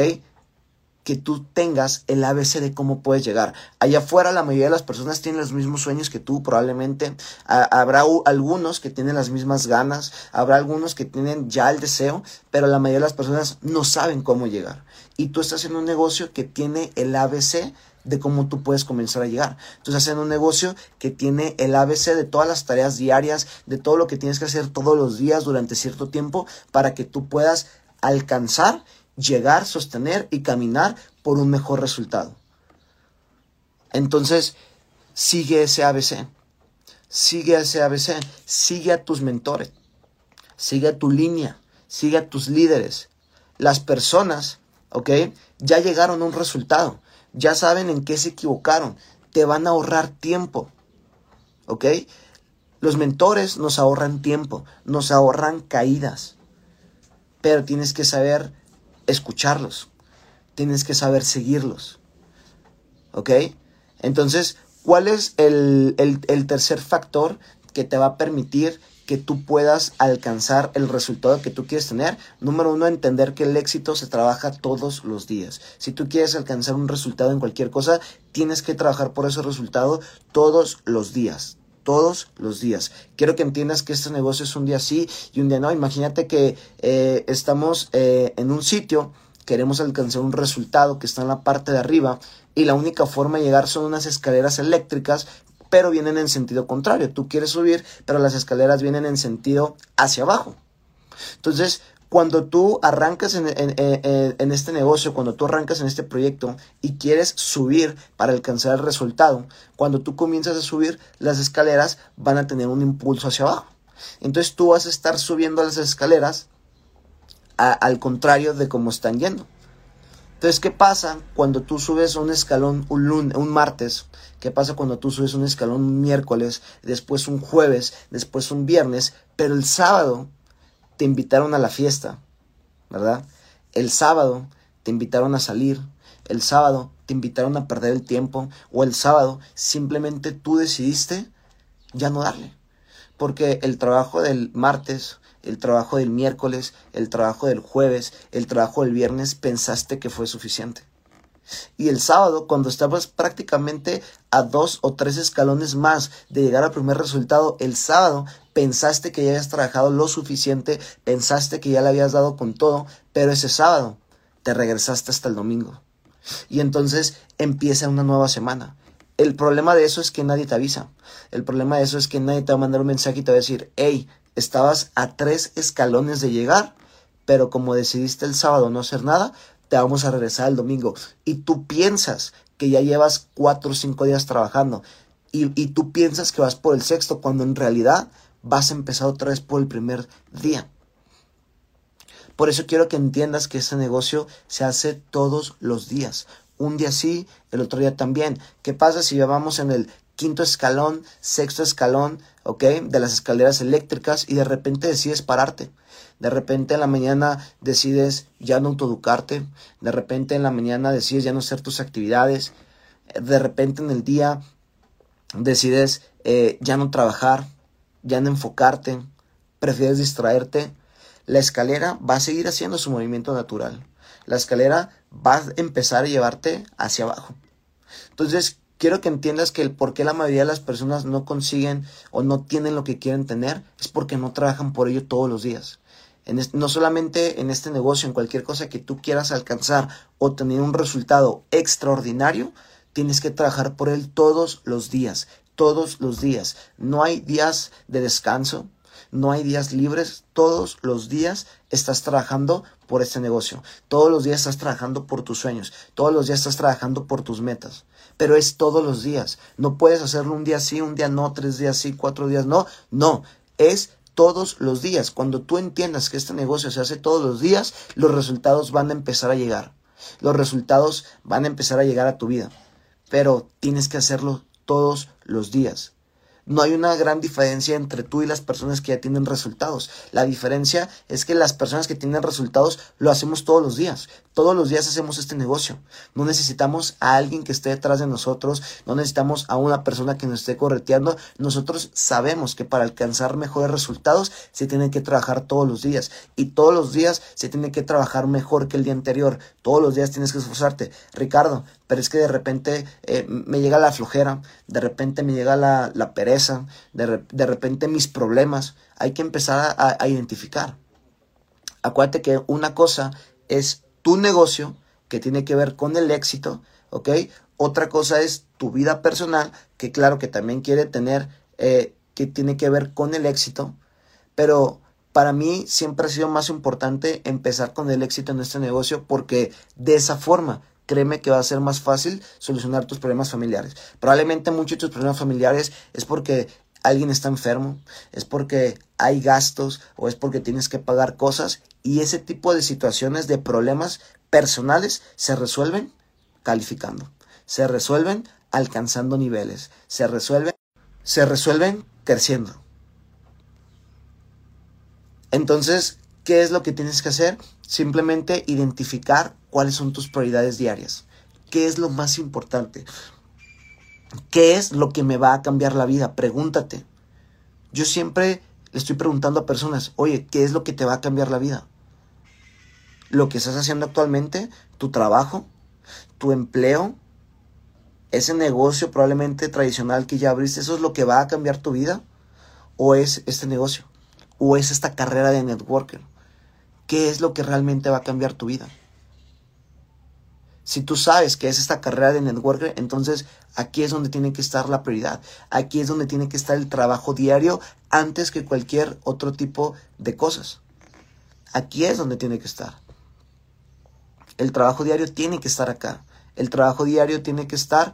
Que 1.03 1.15
tú 1.15 1.43
tengas 1.53 2.03
el 2.07 2.23
ABC 2.23 2.59
de 2.59 2.73
cómo 2.73 3.01
puedes 3.01 3.23
llegar. 3.23 3.53
Allá 3.79 3.99
afuera 3.99 4.31
la 4.31 4.43
mayoría 4.43 4.65
de 4.65 4.71
las 4.71 4.83
personas 4.83 5.21
tienen 5.21 5.41
los 5.41 5.53
mismos 5.53 5.81
sueños 5.81 6.09
que 6.09 6.19
tú, 6.19 6.43
probablemente. 6.43 7.15
habrá 7.45 8.03
algunos 8.25 8.79
que 8.79 8.89
tienen 8.89 9.15
las 9.15 9.29
mismas 9.29 9.67
ganas, 9.67 10.11
habrá 10.31 10.57
algunos 10.57 10.93
que 10.95 11.05
tienen 11.05 11.49
ya 11.49 11.71
el 11.71 11.79
deseo, 11.79 12.23
pero 12.51 12.67
la 12.67 12.79
mayoría 12.79 12.99
de 12.99 13.05
las 13.05 13.13
personas 13.13 13.57
no 13.61 13.83
saben 13.83 14.21
cómo 14.21 14.45
llegar. 14.45 14.83
Y 15.17 15.27
tú 15.27 15.41
estás 15.41 15.65
en 15.65 15.75
un 15.75 15.85
negocio 15.85 16.31
que 16.31 16.43
tiene 16.43 16.91
el 16.95 17.15
ABC 17.15 17.73
de 18.03 18.19
cómo 18.19 18.47
tú 18.47 18.63
puedes 18.63 18.85
comenzar 18.85 19.23
a 19.23 19.27
llegar. 19.27 19.57
Entonces, 19.77 20.03
haciendo 20.03 20.23
un 20.23 20.29
negocio 20.29 20.75
que 20.97 21.11
tiene 21.11 21.55
el 21.57 21.75
ABC 21.75 22.15
de 22.15 22.23
todas 22.23 22.47
las 22.47 22.65
tareas 22.65 22.97
diarias, 22.97 23.47
de 23.65 23.77
todo 23.77 23.97
lo 23.97 24.07
que 24.07 24.17
tienes 24.17 24.39
que 24.39 24.45
hacer 24.45 24.67
todos 24.69 24.97
los 24.97 25.17
días 25.17 25.43
durante 25.43 25.75
cierto 25.75 26.09
tiempo 26.09 26.47
para 26.71 26.93
que 26.93 27.03
tú 27.03 27.27
puedas 27.27 27.67
alcanzar, 28.01 28.83
llegar, 29.15 29.65
sostener 29.65 30.27
y 30.31 30.41
caminar 30.41 30.95
por 31.23 31.37
un 31.37 31.49
mejor 31.49 31.81
resultado. 31.81 32.35
Entonces, 33.91 34.55
sigue 35.13 35.63
ese 35.63 35.83
ABC. 35.83 36.27
Sigue 37.09 37.55
ese 37.55 37.81
ABC. 37.81 38.19
Sigue 38.45 38.93
a 38.93 39.03
tus 39.03 39.21
mentores. 39.21 39.71
Sigue 40.55 40.89
a 40.89 40.97
tu 40.97 41.09
línea. 41.09 41.57
Sigue 41.87 42.17
a 42.17 42.29
tus 42.29 42.47
líderes. 42.47 43.09
Las 43.57 43.79
personas, 43.79 44.59
¿ok? 44.91 45.09
Ya 45.57 45.79
llegaron 45.79 46.21
a 46.21 46.25
un 46.25 46.33
resultado 46.33 46.99
ya 47.33 47.55
saben 47.55 47.89
en 47.89 48.03
qué 48.03 48.17
se 48.17 48.29
equivocaron, 48.29 48.95
te 49.31 49.45
van 49.45 49.67
a 49.67 49.71
ahorrar 49.71 50.09
tiempo. 50.09 50.69
¿Ok? 51.67 51.85
Los 52.81 52.97
mentores 52.97 53.57
nos 53.57 53.77
ahorran 53.77 54.21
tiempo, 54.21 54.63
nos 54.85 55.11
ahorran 55.11 55.59
caídas, 55.59 56.37
pero 57.41 57.63
tienes 57.65 57.93
que 57.93 58.05
saber 58.05 58.53
escucharlos, 59.05 59.89
tienes 60.55 60.83
que 60.83 60.95
saber 60.95 61.23
seguirlos. 61.23 61.99
¿Ok? 63.11 63.31
Entonces, 64.01 64.57
¿cuál 64.83 65.07
es 65.07 65.33
el, 65.37 65.95
el, 65.97 66.21
el 66.27 66.47
tercer 66.47 66.79
factor 66.79 67.37
que 67.73 67.83
te 67.83 67.97
va 67.97 68.05
a 68.05 68.17
permitir 68.17 68.79
que 69.09 69.17
tú 69.17 69.43
puedas 69.43 69.93
alcanzar 69.97 70.69
el 70.75 70.87
resultado 70.87 71.41
que 71.41 71.49
tú 71.49 71.65
quieres 71.65 71.87
tener. 71.87 72.15
Número 72.41 72.71
uno, 72.71 72.85
entender 72.85 73.33
que 73.33 73.45
el 73.45 73.57
éxito 73.57 73.95
se 73.95 74.05
trabaja 74.05 74.51
todos 74.51 75.03
los 75.03 75.25
días. 75.25 75.61
Si 75.79 75.91
tú 75.91 76.07
quieres 76.07 76.35
alcanzar 76.35 76.75
un 76.75 76.87
resultado 76.87 77.31
en 77.31 77.39
cualquier 77.39 77.71
cosa, 77.71 78.01
tienes 78.33 78.61
que 78.61 78.75
trabajar 78.75 79.13
por 79.13 79.25
ese 79.25 79.41
resultado 79.41 79.99
todos 80.31 80.77
los 80.85 81.11
días 81.11 81.57
todos 81.83 82.27
los 82.37 82.59
días. 82.59 82.91
Quiero 83.15 83.35
que 83.35 83.41
entiendas 83.41 83.81
que 83.81 83.93
este 83.93 84.11
negocio 84.11 84.43
es 84.43 84.55
un 84.55 84.65
día 84.65 84.77
sí 84.77 85.09
y 85.33 85.41
un 85.41 85.49
día 85.49 85.59
no. 85.59 85.71
Imagínate 85.71 86.27
que 86.27 86.55
eh, 86.83 87.23
estamos 87.27 87.89
eh, 87.93 88.33
en 88.37 88.51
un 88.51 88.61
sitio, 88.61 89.11
queremos 89.45 89.81
alcanzar 89.81 90.21
un 90.21 90.33
resultado 90.33 90.99
que 90.99 91.07
está 91.07 91.23
en 91.23 91.29
la 91.29 91.41
parte 91.41 91.71
de 91.71 91.79
arriba 91.79 92.19
y 92.53 92.65
la 92.65 92.75
única 92.75 93.07
forma 93.07 93.39
de 93.39 93.45
llegar 93.45 93.67
son 93.67 93.85
unas 93.85 94.05
escaleras 94.05 94.59
eléctricas 94.59 95.25
pero 95.69 95.89
vienen 95.89 96.17
en 96.17 96.29
sentido 96.29 96.67
contrario. 96.67 97.11
Tú 97.11 97.27
quieres 97.27 97.51
subir, 97.51 97.85
pero 98.05 98.19
las 98.19 98.33
escaleras 98.33 98.81
vienen 98.81 99.05
en 99.05 99.17
sentido 99.17 99.75
hacia 99.97 100.23
abajo. 100.23 100.55
Entonces, 101.35 101.81
cuando 102.09 102.45
tú 102.45 102.79
arrancas 102.81 103.35
en, 103.35 103.47
este 104.51 104.73
negocio, 104.73 105.13
cuando 105.13 105.35
tú 105.35 105.45
arrancas 105.45 105.79
en 105.79 105.87
este 105.87 106.01
proyecto 106.01 106.57
y 106.81 106.97
quieres 106.97 107.33
subir 107.35 107.95
para 108.17 108.33
alcanzar 108.33 108.79
el 108.79 108.83
resultado, 108.83 109.45
cuando 109.75 110.01
tú 110.01 110.15
comienzas 110.15 110.57
a 110.57 110.61
subir, 110.61 110.99
las 111.19 111.37
escaleras 111.37 111.99
van 112.17 112.39
a 112.39 112.47
tener 112.47 112.67
un 112.67 112.81
impulso 112.81 113.27
hacia 113.27 113.45
abajo. 113.45 113.67
Entonces 114.21 114.55
tú 114.55 114.69
vas 114.69 114.87
a 114.87 114.89
estar 114.89 115.19
subiendo 115.19 115.63
las 115.63 115.77
escaleras 115.77 116.47
al 117.57 117.99
contrario 117.99 118.55
de 118.55 118.67
cómo 118.67 118.89
están 118.89 119.19
yendo. 119.19 119.45
Entonces, 120.35 120.61
¿qué 120.61 120.71
pasa 120.71 121.19
cuando 121.35 121.63
tú 121.63 121.79
subes 121.79 122.15
un 122.15 122.31
escalón 122.31 122.85
un, 122.87 123.07
lunes, 123.07 123.37
un 123.37 123.49
martes? 123.49 124.05
¿Qué 124.39 124.51
pasa 124.51 124.75
cuando 124.75 124.99
tú 124.99 125.11
subes 125.11 125.33
un 125.33 125.43
escalón 125.43 125.81
un 125.81 126.01
miércoles, 126.01 126.61
después 126.81 127.27
un 127.27 127.39
jueves, 127.39 127.93
después 128.09 128.51
un 128.51 128.65
viernes, 128.65 129.13
pero 129.35 129.53
el 129.53 129.65
sábado 129.65 130.27
te 130.97 131.05
invitaron 131.05 131.53
a 131.53 131.59
la 131.59 131.69
fiesta, 131.69 132.19
¿verdad? 132.89 133.25
El 133.73 133.91
sábado 133.91 134.47
te 134.83 134.91
invitaron 134.91 135.35
a 135.35 135.39
salir, 135.39 135.81
el 136.27 136.41
sábado 136.41 136.91
te 137.05 137.13
invitaron 137.13 137.57
a 137.57 137.67
perder 137.67 137.91
el 137.93 138.03
tiempo 138.03 138.49
o 138.71 138.83
el 138.83 138.93
sábado 138.93 139.39
simplemente 139.55 140.31
tú 140.31 140.57
decidiste 140.57 141.29
ya 141.93 142.09
no 142.09 142.21
darle. 142.21 142.53
Porque 143.17 143.59
el 143.63 143.77
trabajo 143.77 144.21
del 144.21 144.51
martes, 144.53 145.17
el 145.43 145.57
trabajo 145.57 145.97
del 145.97 146.09
miércoles, 146.09 146.73
el 146.93 147.09
trabajo 147.09 147.47
del 147.47 147.59
jueves, 147.59 148.13
el 148.31 148.47
trabajo 148.47 148.83
del 148.83 148.93
viernes, 148.93 149.35
pensaste 149.35 149.99
que 149.99 150.09
fue 150.09 150.27
suficiente. 150.27 150.88
Y 151.77 151.89
el 151.89 151.99
sábado, 151.99 152.47
cuando 152.47 152.69
estabas 152.69 153.07
prácticamente 153.07 154.01
a 154.31 154.43
dos 154.43 154.79
o 154.81 154.93
tres 154.93 155.17
escalones 155.17 155.75
más 155.75 156.11
de 156.29 156.41
llegar 156.41 156.63
al 156.63 156.71
primer 156.71 156.97
resultado, 156.97 157.57
el 157.59 157.75
sábado 157.75 158.25
pensaste 158.53 159.11
que 159.11 159.23
ya 159.23 159.31
habías 159.31 159.49
trabajado 159.49 159.89
lo 159.89 160.07
suficiente, 160.07 160.79
pensaste 161.03 161.59
que 161.59 161.69
ya 161.69 161.81
le 161.81 161.89
habías 161.89 162.11
dado 162.11 162.35
con 162.35 162.53
todo, 162.53 162.85
pero 163.13 163.31
ese 163.31 163.49
sábado 163.49 163.97
te 164.43 164.53
regresaste 164.53 165.11
hasta 165.11 165.29
el 165.29 165.35
domingo. 165.35 165.81
Y 166.49 166.59
entonces 166.59 167.15
empieza 167.37 167.89
una 167.89 168.03
nueva 168.03 168.27
semana. 168.27 168.75
El 169.17 169.35
problema 169.35 169.75
de 169.75 169.83
eso 169.83 169.99
es 169.99 170.11
que 170.11 170.23
nadie 170.23 170.45
te 170.45 170.55
avisa. 170.55 170.87
El 171.31 171.43
problema 171.43 171.77
de 171.77 171.83
eso 171.83 171.97
es 171.97 172.07
que 172.07 172.19
nadie 172.19 172.41
te 172.41 172.53
va 172.53 172.57
a 172.57 172.61
mandar 172.61 172.81
un 172.81 172.87
mensaje 172.87 173.19
y 173.19 173.23
te 173.23 173.31
va 173.31 173.35
a 173.35 173.41
decir, 173.41 173.71
hey, 173.75 174.07
estabas 174.35 174.91
a 174.95 175.15
tres 175.15 175.51
escalones 175.55 176.21
de 176.21 176.31
llegar, 176.31 176.75
pero 177.25 177.49
como 177.49 177.75
decidiste 177.75 178.25
el 178.25 178.33
sábado 178.33 178.69
no 178.69 178.79
hacer 178.79 179.03
nada, 179.03 179.33
te 179.69 179.77
vamos 179.77 180.03
a 180.03 180.11
regresar 180.11 180.49
el 180.49 180.55
domingo. 180.55 180.95
Y 181.23 181.35
tú 181.35 181.65
piensas 181.65 182.33
que 182.57 182.69
ya 182.69 182.81
llevas 182.81 183.27
cuatro 183.33 183.71
o 183.71 183.75
cinco 183.75 184.05
días 184.05 184.25
trabajando 184.25 184.83
y, 185.31 185.51
y 185.59 185.67
tú 185.67 185.91
piensas 185.91 186.31
que 186.31 186.41
vas 186.41 186.55
por 186.55 186.75
el 186.75 186.81
sexto 186.81 187.21
cuando 187.21 187.43
en 187.43 187.55
realidad 187.55 188.09
vas 188.41 188.71
a 188.71 188.73
empezar 188.73 189.07
otra 189.07 189.29
vez 189.29 189.39
por 189.39 189.61
el 189.61 189.67
primer 189.67 190.07
día. 190.31 190.67
Por 192.35 192.49
eso 192.49 192.65
quiero 192.65 192.87
que 192.87 192.95
entiendas 192.95 193.47
que 193.47 193.57
este 193.57 193.75
negocio 193.75 194.27
se 194.47 194.63
hace 194.63 194.93
todos 194.93 195.55
los 195.59 195.89
días. 195.89 196.25
Un 196.57 196.77
día 196.77 196.91
sí, 196.91 197.27
el 197.51 197.61
otro 197.61 197.79
día 197.79 197.95
también. 197.95 198.39
¿Qué 198.61 198.73
pasa 198.73 199.03
si 199.03 199.17
ya 199.17 199.25
vamos 199.25 199.59
en 199.59 199.71
el 199.71 199.89
quinto 200.15 200.43
escalón, 200.43 201.03
sexto 201.21 201.63
escalón, 201.63 202.19
ok, 202.43 202.63
de 202.63 202.99
las 202.99 203.13
escaleras 203.13 203.61
eléctricas 203.61 204.25
y 204.27 204.35
de 204.35 204.43
repente 204.43 204.87
decides 204.87 205.21
pararte? 205.21 205.69
De 206.19 206.29
repente 206.29 206.73
en 206.73 206.81
la 206.81 206.87
mañana 206.87 207.45
decides 207.61 208.27
ya 208.39 208.59
no 208.59 208.69
autoeducarte. 208.69 209.45
De 209.79 209.91
repente 209.91 210.35
en 210.35 210.43
la 210.43 210.51
mañana 210.51 210.91
decides 210.91 211.23
ya 211.23 211.31
no 211.33 211.39
hacer 211.39 211.61
tus 211.61 211.79
actividades. 211.79 212.51
De 213.19 213.39
repente 213.39 213.81
en 213.81 213.89
el 213.89 214.03
día 214.03 214.41
decides 215.33 216.01
eh, 216.25 216.57
ya 216.61 216.75
no 216.75 216.91
trabajar, 216.91 217.47
ya 218.03 218.19
no 218.19 218.29
enfocarte. 218.29 219.01
Prefieres 219.59 219.97
distraerte. 219.97 220.71
La 221.25 221.39
escalera 221.39 221.97
va 222.07 222.15
a 222.15 222.19
seguir 222.19 222.47
haciendo 222.47 222.77
su 222.77 222.91
movimiento 222.91 223.33
natural. 223.33 223.85
La 224.25 224.35
escalera 224.35 224.89
va 225.25 225.37
a 225.37 225.43
empezar 225.55 226.03
a 226.03 226.07
llevarte 226.07 226.65
hacia 226.77 227.05
abajo. 227.05 227.33
Entonces, 228.09 228.57
quiero 228.77 228.99
que 228.99 229.07
entiendas 229.07 229.51
que 229.51 229.61
el 229.61 229.71
por 229.71 229.93
qué 229.93 230.03
la 230.03 230.13
mayoría 230.13 230.41
de 230.41 230.47
las 230.47 230.59
personas 230.59 231.05
no 231.05 231.23
consiguen 231.23 231.85
o 232.11 232.23
no 232.23 232.41
tienen 232.41 232.75
lo 232.75 232.83
que 232.83 232.99
quieren 232.99 233.25
tener 233.25 233.63
es 233.79 233.87
porque 233.87 234.17
no 234.17 234.33
trabajan 234.33 234.73
por 234.73 234.89
ello 234.89 235.05
todos 235.05 235.29
los 235.29 235.43
días 235.43 235.79
no 236.53 236.69
solamente 236.69 237.41
en 237.41 237.49
este 237.49 237.71
negocio, 237.71 238.07
en 238.07 238.13
cualquier 238.13 238.43
cosa 238.43 238.69
que 238.69 238.79
tú 238.79 239.01
quieras 239.01 239.31
alcanzar 239.31 239.89
o 240.17 240.33
tener 240.33 240.61
un 240.61 240.73
resultado 240.73 241.43
extraordinario, 241.51 242.51
tienes 242.93 243.21
que 243.21 243.31
trabajar 243.31 243.75
por 243.75 243.89
él 243.89 244.09
todos 244.09 244.61
los 244.63 244.89
días, 244.89 245.27
todos 245.55 245.99
los 245.99 246.21
días. 246.21 246.57
No 246.77 247.03
hay 247.03 247.19
días 247.19 247.71
de 247.87 248.01
descanso, 248.01 248.67
no 249.11 249.31
hay 249.31 249.43
días 249.43 249.73
libres, 249.73 250.23
todos 250.33 250.77
los 250.81 251.09
días 251.09 251.47
estás 251.69 252.03
trabajando 252.03 252.63
por 252.87 253.01
este 253.01 253.19
negocio, 253.19 253.63
todos 253.87 254.11
los 254.11 254.23
días 254.23 254.41
estás 254.41 254.57
trabajando 254.57 255.05
por 255.07 255.23
tus 255.23 255.39
sueños, 255.39 255.73
todos 255.93 256.13
los 256.13 256.27
días 256.27 256.39
estás 256.39 256.57
trabajando 256.57 257.05
por 257.07 257.21
tus 257.21 257.41
metas, 257.41 257.85
pero 258.17 258.35
es 258.35 258.57
todos 258.57 258.83
los 258.83 259.03
días, 259.03 259.39
no 259.57 259.77
puedes 259.77 260.01
hacerlo 260.01 260.33
un 260.33 260.43
día 260.43 260.59
sí, 260.59 260.81
un 260.81 260.95
día 260.95 261.09
no, 261.09 261.33
tres 261.33 261.57
días 261.57 261.77
sí, 261.77 261.93
cuatro 261.93 262.27
días 262.27 262.45
no, 262.45 262.67
no, 262.91 263.23
es 263.57 263.91
todos 264.19 264.57
los 264.59 264.81
días. 264.81 265.11
Cuando 265.11 265.43
tú 265.43 265.57
entiendas 265.57 266.09
que 266.09 266.17
este 266.17 266.33
negocio 266.33 266.71
se 266.71 266.81
hace 266.81 266.97
todos 266.97 267.23
los 267.23 267.39
días, 267.39 267.73
los 267.95 268.13
resultados 268.13 268.73
van 268.73 268.89
a 268.89 268.91
empezar 268.91 269.31
a 269.31 269.35
llegar. 269.35 269.71
Los 270.19 270.35
resultados 270.35 271.05
van 271.23 271.45
a 271.45 271.47
empezar 271.47 271.79
a 271.79 271.85
llegar 271.85 272.05
a 272.05 272.17
tu 272.17 272.27
vida. 272.27 272.49
Pero 273.09 273.47
tienes 273.61 273.87
que 273.87 273.95
hacerlo 273.95 274.43
todos 274.65 275.07
los 275.23 275.51
días. 275.51 275.93
No 276.49 276.63
hay 276.63 276.73
una 276.73 276.95
gran 276.95 277.21
diferencia 277.21 277.75
entre 277.75 278.01
tú 278.01 278.23
y 278.23 278.25
las 278.25 278.41
personas 278.41 278.81
que 278.81 278.91
ya 278.91 278.99
tienen 278.99 279.27
resultados. 279.27 279.91
La 280.11 280.25
diferencia 280.25 280.89
es 281.07 281.23
que 281.23 281.35
las 281.35 281.53
personas 281.53 281.87
que 281.87 281.93
tienen 281.93 282.23
resultados 282.23 282.79
lo 282.97 283.11
hacemos 283.11 283.45
todos 283.45 283.61
los 283.61 283.75
días. 283.75 284.09
Todos 284.33 284.55
los 284.55 284.69
días 284.69 284.87
hacemos 284.87 285.19
este 285.19 285.35
negocio. 285.35 285.77
No 286.15 286.25
necesitamos 286.25 286.95
a 287.01 287.17
alguien 287.17 287.43
que 287.43 287.51
esté 287.51 287.69
detrás 287.69 287.99
de 287.99 288.07
nosotros. 288.07 288.63
No 288.87 288.95
necesitamos 288.95 289.45
a 289.47 289.57
una 289.57 289.83
persona 289.83 290.17
que 290.17 290.25
nos 290.25 290.39
esté 290.39 290.57
correteando. 290.57 291.17
Nosotros 291.37 291.91
sabemos 291.93 292.55
que 292.55 292.65
para 292.65 292.83
alcanzar 292.83 293.37
mejores 293.37 293.69
resultados 293.69 294.31
se 294.51 294.65
tiene 294.65 294.89
que 294.89 295.01
trabajar 295.01 295.41
todos 295.41 295.67
los 295.67 295.83
días. 295.83 296.09
Y 296.35 296.45
todos 296.45 296.73
los 296.73 296.93
días 296.93 297.21
se 297.35 297.49
tiene 297.49 297.71
que 297.71 297.83
trabajar 297.83 298.25
mejor 298.25 298.67
que 298.67 298.77
el 298.77 298.83
día 298.83 298.93
anterior. 298.93 299.37
Todos 299.61 299.83
los 299.83 299.93
días 299.93 300.09
tienes 300.09 300.31
que 300.31 300.39
esforzarte. 300.39 300.89
Ricardo, 301.13 301.63
pero 301.85 302.01
es 302.01 302.09
que 302.09 302.17
de 302.17 302.27
repente 302.27 302.85
eh, 303.03 303.27
me 303.27 303.61
llega 303.61 303.77
la 303.77 303.91
flojera. 303.91 304.41
De 304.65 304.79
repente 304.79 305.21
me 305.21 305.33
llega 305.33 305.55
la 305.55 306.13
pereza 306.15 306.38
de, 306.93 307.45
repente 307.45 307.87
mis 307.87 308.07
problemas, 308.07 308.75
hay 308.97 309.11
que 309.11 309.21
empezar 309.21 309.75
a, 309.77 310.07
identificar. 310.07 310.77
Acuérdate 311.81 312.21
que 312.21 312.41
una 312.47 312.75
cosa 312.75 313.11
es 313.47 313.83
tu 314.01 314.17
negocio, 314.17 314.75
que 315.07 315.19
tiene 315.19 315.45
que 315.45 315.55
ver 315.55 315.75
con 315.75 315.97
el 315.97 316.11
éxito, 316.11 316.61
¿ok? 316.89 317.09
Otra 317.57 317.89
cosa 317.89 318.21
es 318.21 318.45
tu 318.57 318.71
vida 318.71 319.01
personal, 319.01 319.51
que 319.77 319.91
claro 319.91 320.19
que 320.19 320.27
también 320.27 320.61
quiere 320.61 320.85
tener, 320.85 321.29
eh, 321.57 321.95
que 322.13 322.27
tiene 322.27 322.57
que 322.57 322.69
ver 322.69 322.93
con 322.93 323.15
el 323.15 323.25
éxito, 323.25 323.75
pero 324.35 324.79
para 325.13 325.33
mí 325.33 325.65
siempre 325.67 326.05
ha 326.05 326.09
sido 326.09 326.29
más 326.29 326.49
importante 326.49 327.21
empezar 327.25 327.73
con 327.73 327.89
el 327.89 328.03
éxito 328.03 328.31
en 328.31 328.39
este 328.39 328.59
negocio 328.59 329.03
porque 329.05 329.51
de 329.75 329.95
esa 329.95 330.17
forma 330.17 330.61
créeme 330.89 331.21
que 331.21 331.29
va 331.29 331.37
a 331.37 331.43
ser 331.43 331.59
más 331.59 331.81
fácil 331.81 332.23
solucionar 332.39 332.85
tus 332.85 332.97
problemas 332.97 333.29
familiares. 333.29 333.75
Probablemente 333.99 334.49
muchos 334.49 334.71
de 334.71 334.77
tus 334.77 334.89
problemas 334.89 335.19
familiares 335.19 335.71
es 335.93 336.03
porque 336.03 336.47
alguien 336.81 337.11
está 337.11 337.27
enfermo, 337.27 337.77
es 338.11 338.25
porque 338.25 338.79
hay 338.97 339.21
gastos 339.21 339.81
o 339.97 340.07
es 340.07 340.15
porque 340.15 340.39
tienes 340.39 340.67
que 340.67 340.79
pagar 340.79 341.15
cosas 341.15 341.61
y 341.83 341.99
ese 341.99 342.17
tipo 342.17 342.55
de 342.55 342.63
situaciones 342.63 343.27
de 343.27 343.37
problemas 343.37 343.99
personales 344.31 345.03
se 345.15 345.35
resuelven 345.35 345.93
calificando, 346.41 347.11
se 347.45 347.67
resuelven 347.67 348.27
alcanzando 348.49 349.15
niveles, 349.19 349.69
se 349.85 350.07
resuelven 350.07 350.55
se 351.03 351.23
resuelven 351.23 351.85
creciendo. 352.03 352.59
Entonces, 355.29 355.99
¿qué 356.29 356.43
es 356.43 356.51
lo 356.51 356.61
que 356.61 356.73
tienes 356.73 357.01
que 357.01 357.09
hacer? 357.09 357.39
Simplemente 357.61 358.43
identificar 358.45 359.35
cuáles 359.49 359.73
son 359.73 359.93
tus 359.93 360.09
prioridades 360.09 360.59
diarias. 360.59 361.05
¿Qué 361.49 361.65
es 361.65 361.79
lo 361.79 361.89
más 361.89 362.19
importante? 362.19 362.85
¿Qué 364.29 364.53
es 364.53 364.71
lo 364.71 364.89
que 364.89 365.01
me 365.01 365.17
va 365.17 365.33
a 365.33 365.41
cambiar 365.41 365.73
la 365.73 365.87
vida? 365.87 366.13
Pregúntate. 366.15 366.85
Yo 367.71 367.83
siempre 367.83 368.43
le 368.71 368.77
estoy 368.77 368.95
preguntando 368.95 369.39
a 369.39 369.45
personas, 369.47 369.93
oye, 369.95 370.27
¿qué 370.29 370.43
es 370.43 370.51
lo 370.51 370.63
que 370.63 370.71
te 370.71 370.85
va 370.85 370.93
a 370.93 371.01
cambiar 371.01 371.31
la 371.31 371.39
vida? 371.39 371.65
¿Lo 373.09 373.27
que 373.27 373.39
estás 373.39 373.55
haciendo 373.55 373.87
actualmente? 373.87 374.51
¿Tu 374.77 374.91
trabajo? 374.91 375.47
¿Tu 376.19 376.31
empleo? 376.31 376.93
¿Ese 378.11 378.35
negocio 378.35 378.91
probablemente 378.91 379.49
tradicional 379.49 380.05
que 380.05 380.19
ya 380.19 380.29
abriste? 380.29 380.59
¿Eso 380.59 380.75
es 380.75 380.81
lo 380.81 380.93
que 380.93 381.05
va 381.05 381.21
a 381.21 381.27
cambiar 381.27 381.57
tu 381.57 381.71
vida? 381.71 382.03
¿O 382.77 382.93
es 382.93 383.23
este 383.25 383.47
negocio? 383.47 383.85
¿O 384.37 384.57
es 384.57 384.69
esta 384.69 384.93
carrera 384.93 385.31
de 385.31 385.41
networker? 385.41 386.01
¿Qué 386.89 387.07
es 387.07 387.21
lo 387.21 387.35
que 387.35 387.43
realmente 387.43 387.91
va 387.91 387.97
a 387.97 388.03
cambiar 388.03 388.33
tu 388.33 388.47
vida? 388.47 388.67
Si 390.63 390.81
tú 390.81 390.95
sabes 390.95 391.37
que 391.37 391.47
es 391.47 391.59
esta 391.59 391.81
carrera 391.81 392.13
de 392.13 392.21
networker, 392.21 392.73
entonces 392.77 393.27
aquí 393.53 393.83
es 393.83 393.91
donde 393.91 394.09
tiene 394.09 394.33
que 394.33 394.41
estar 394.41 394.67
la 394.69 394.81
prioridad. 394.81 395.21
Aquí 395.51 395.81
es 395.81 395.87
donde 395.87 396.07
tiene 396.07 396.29
que 396.29 396.37
estar 396.37 396.57
el 396.57 396.67
trabajo 396.67 397.13
diario 397.13 397.61
antes 397.91 398.31
que 398.31 398.43
cualquier 398.43 398.97
otro 399.03 399.33
tipo 399.33 399.75
de 399.99 400.15
cosas. 400.17 400.61
Aquí 401.53 401.85
es 401.85 401.99
donde 401.99 402.17
tiene 402.17 402.39
que 402.39 402.47
estar. 402.47 402.73
El 404.39 404.51
trabajo 404.51 404.83
diario 404.83 405.13
tiene 405.13 405.39
que 405.39 405.47
estar 405.47 405.69
acá. 405.69 406.03
El 406.35 406.49
trabajo 406.49 406.85
diario 406.85 407.21
tiene 407.21 407.45
que 407.45 407.55
estar 407.55 407.93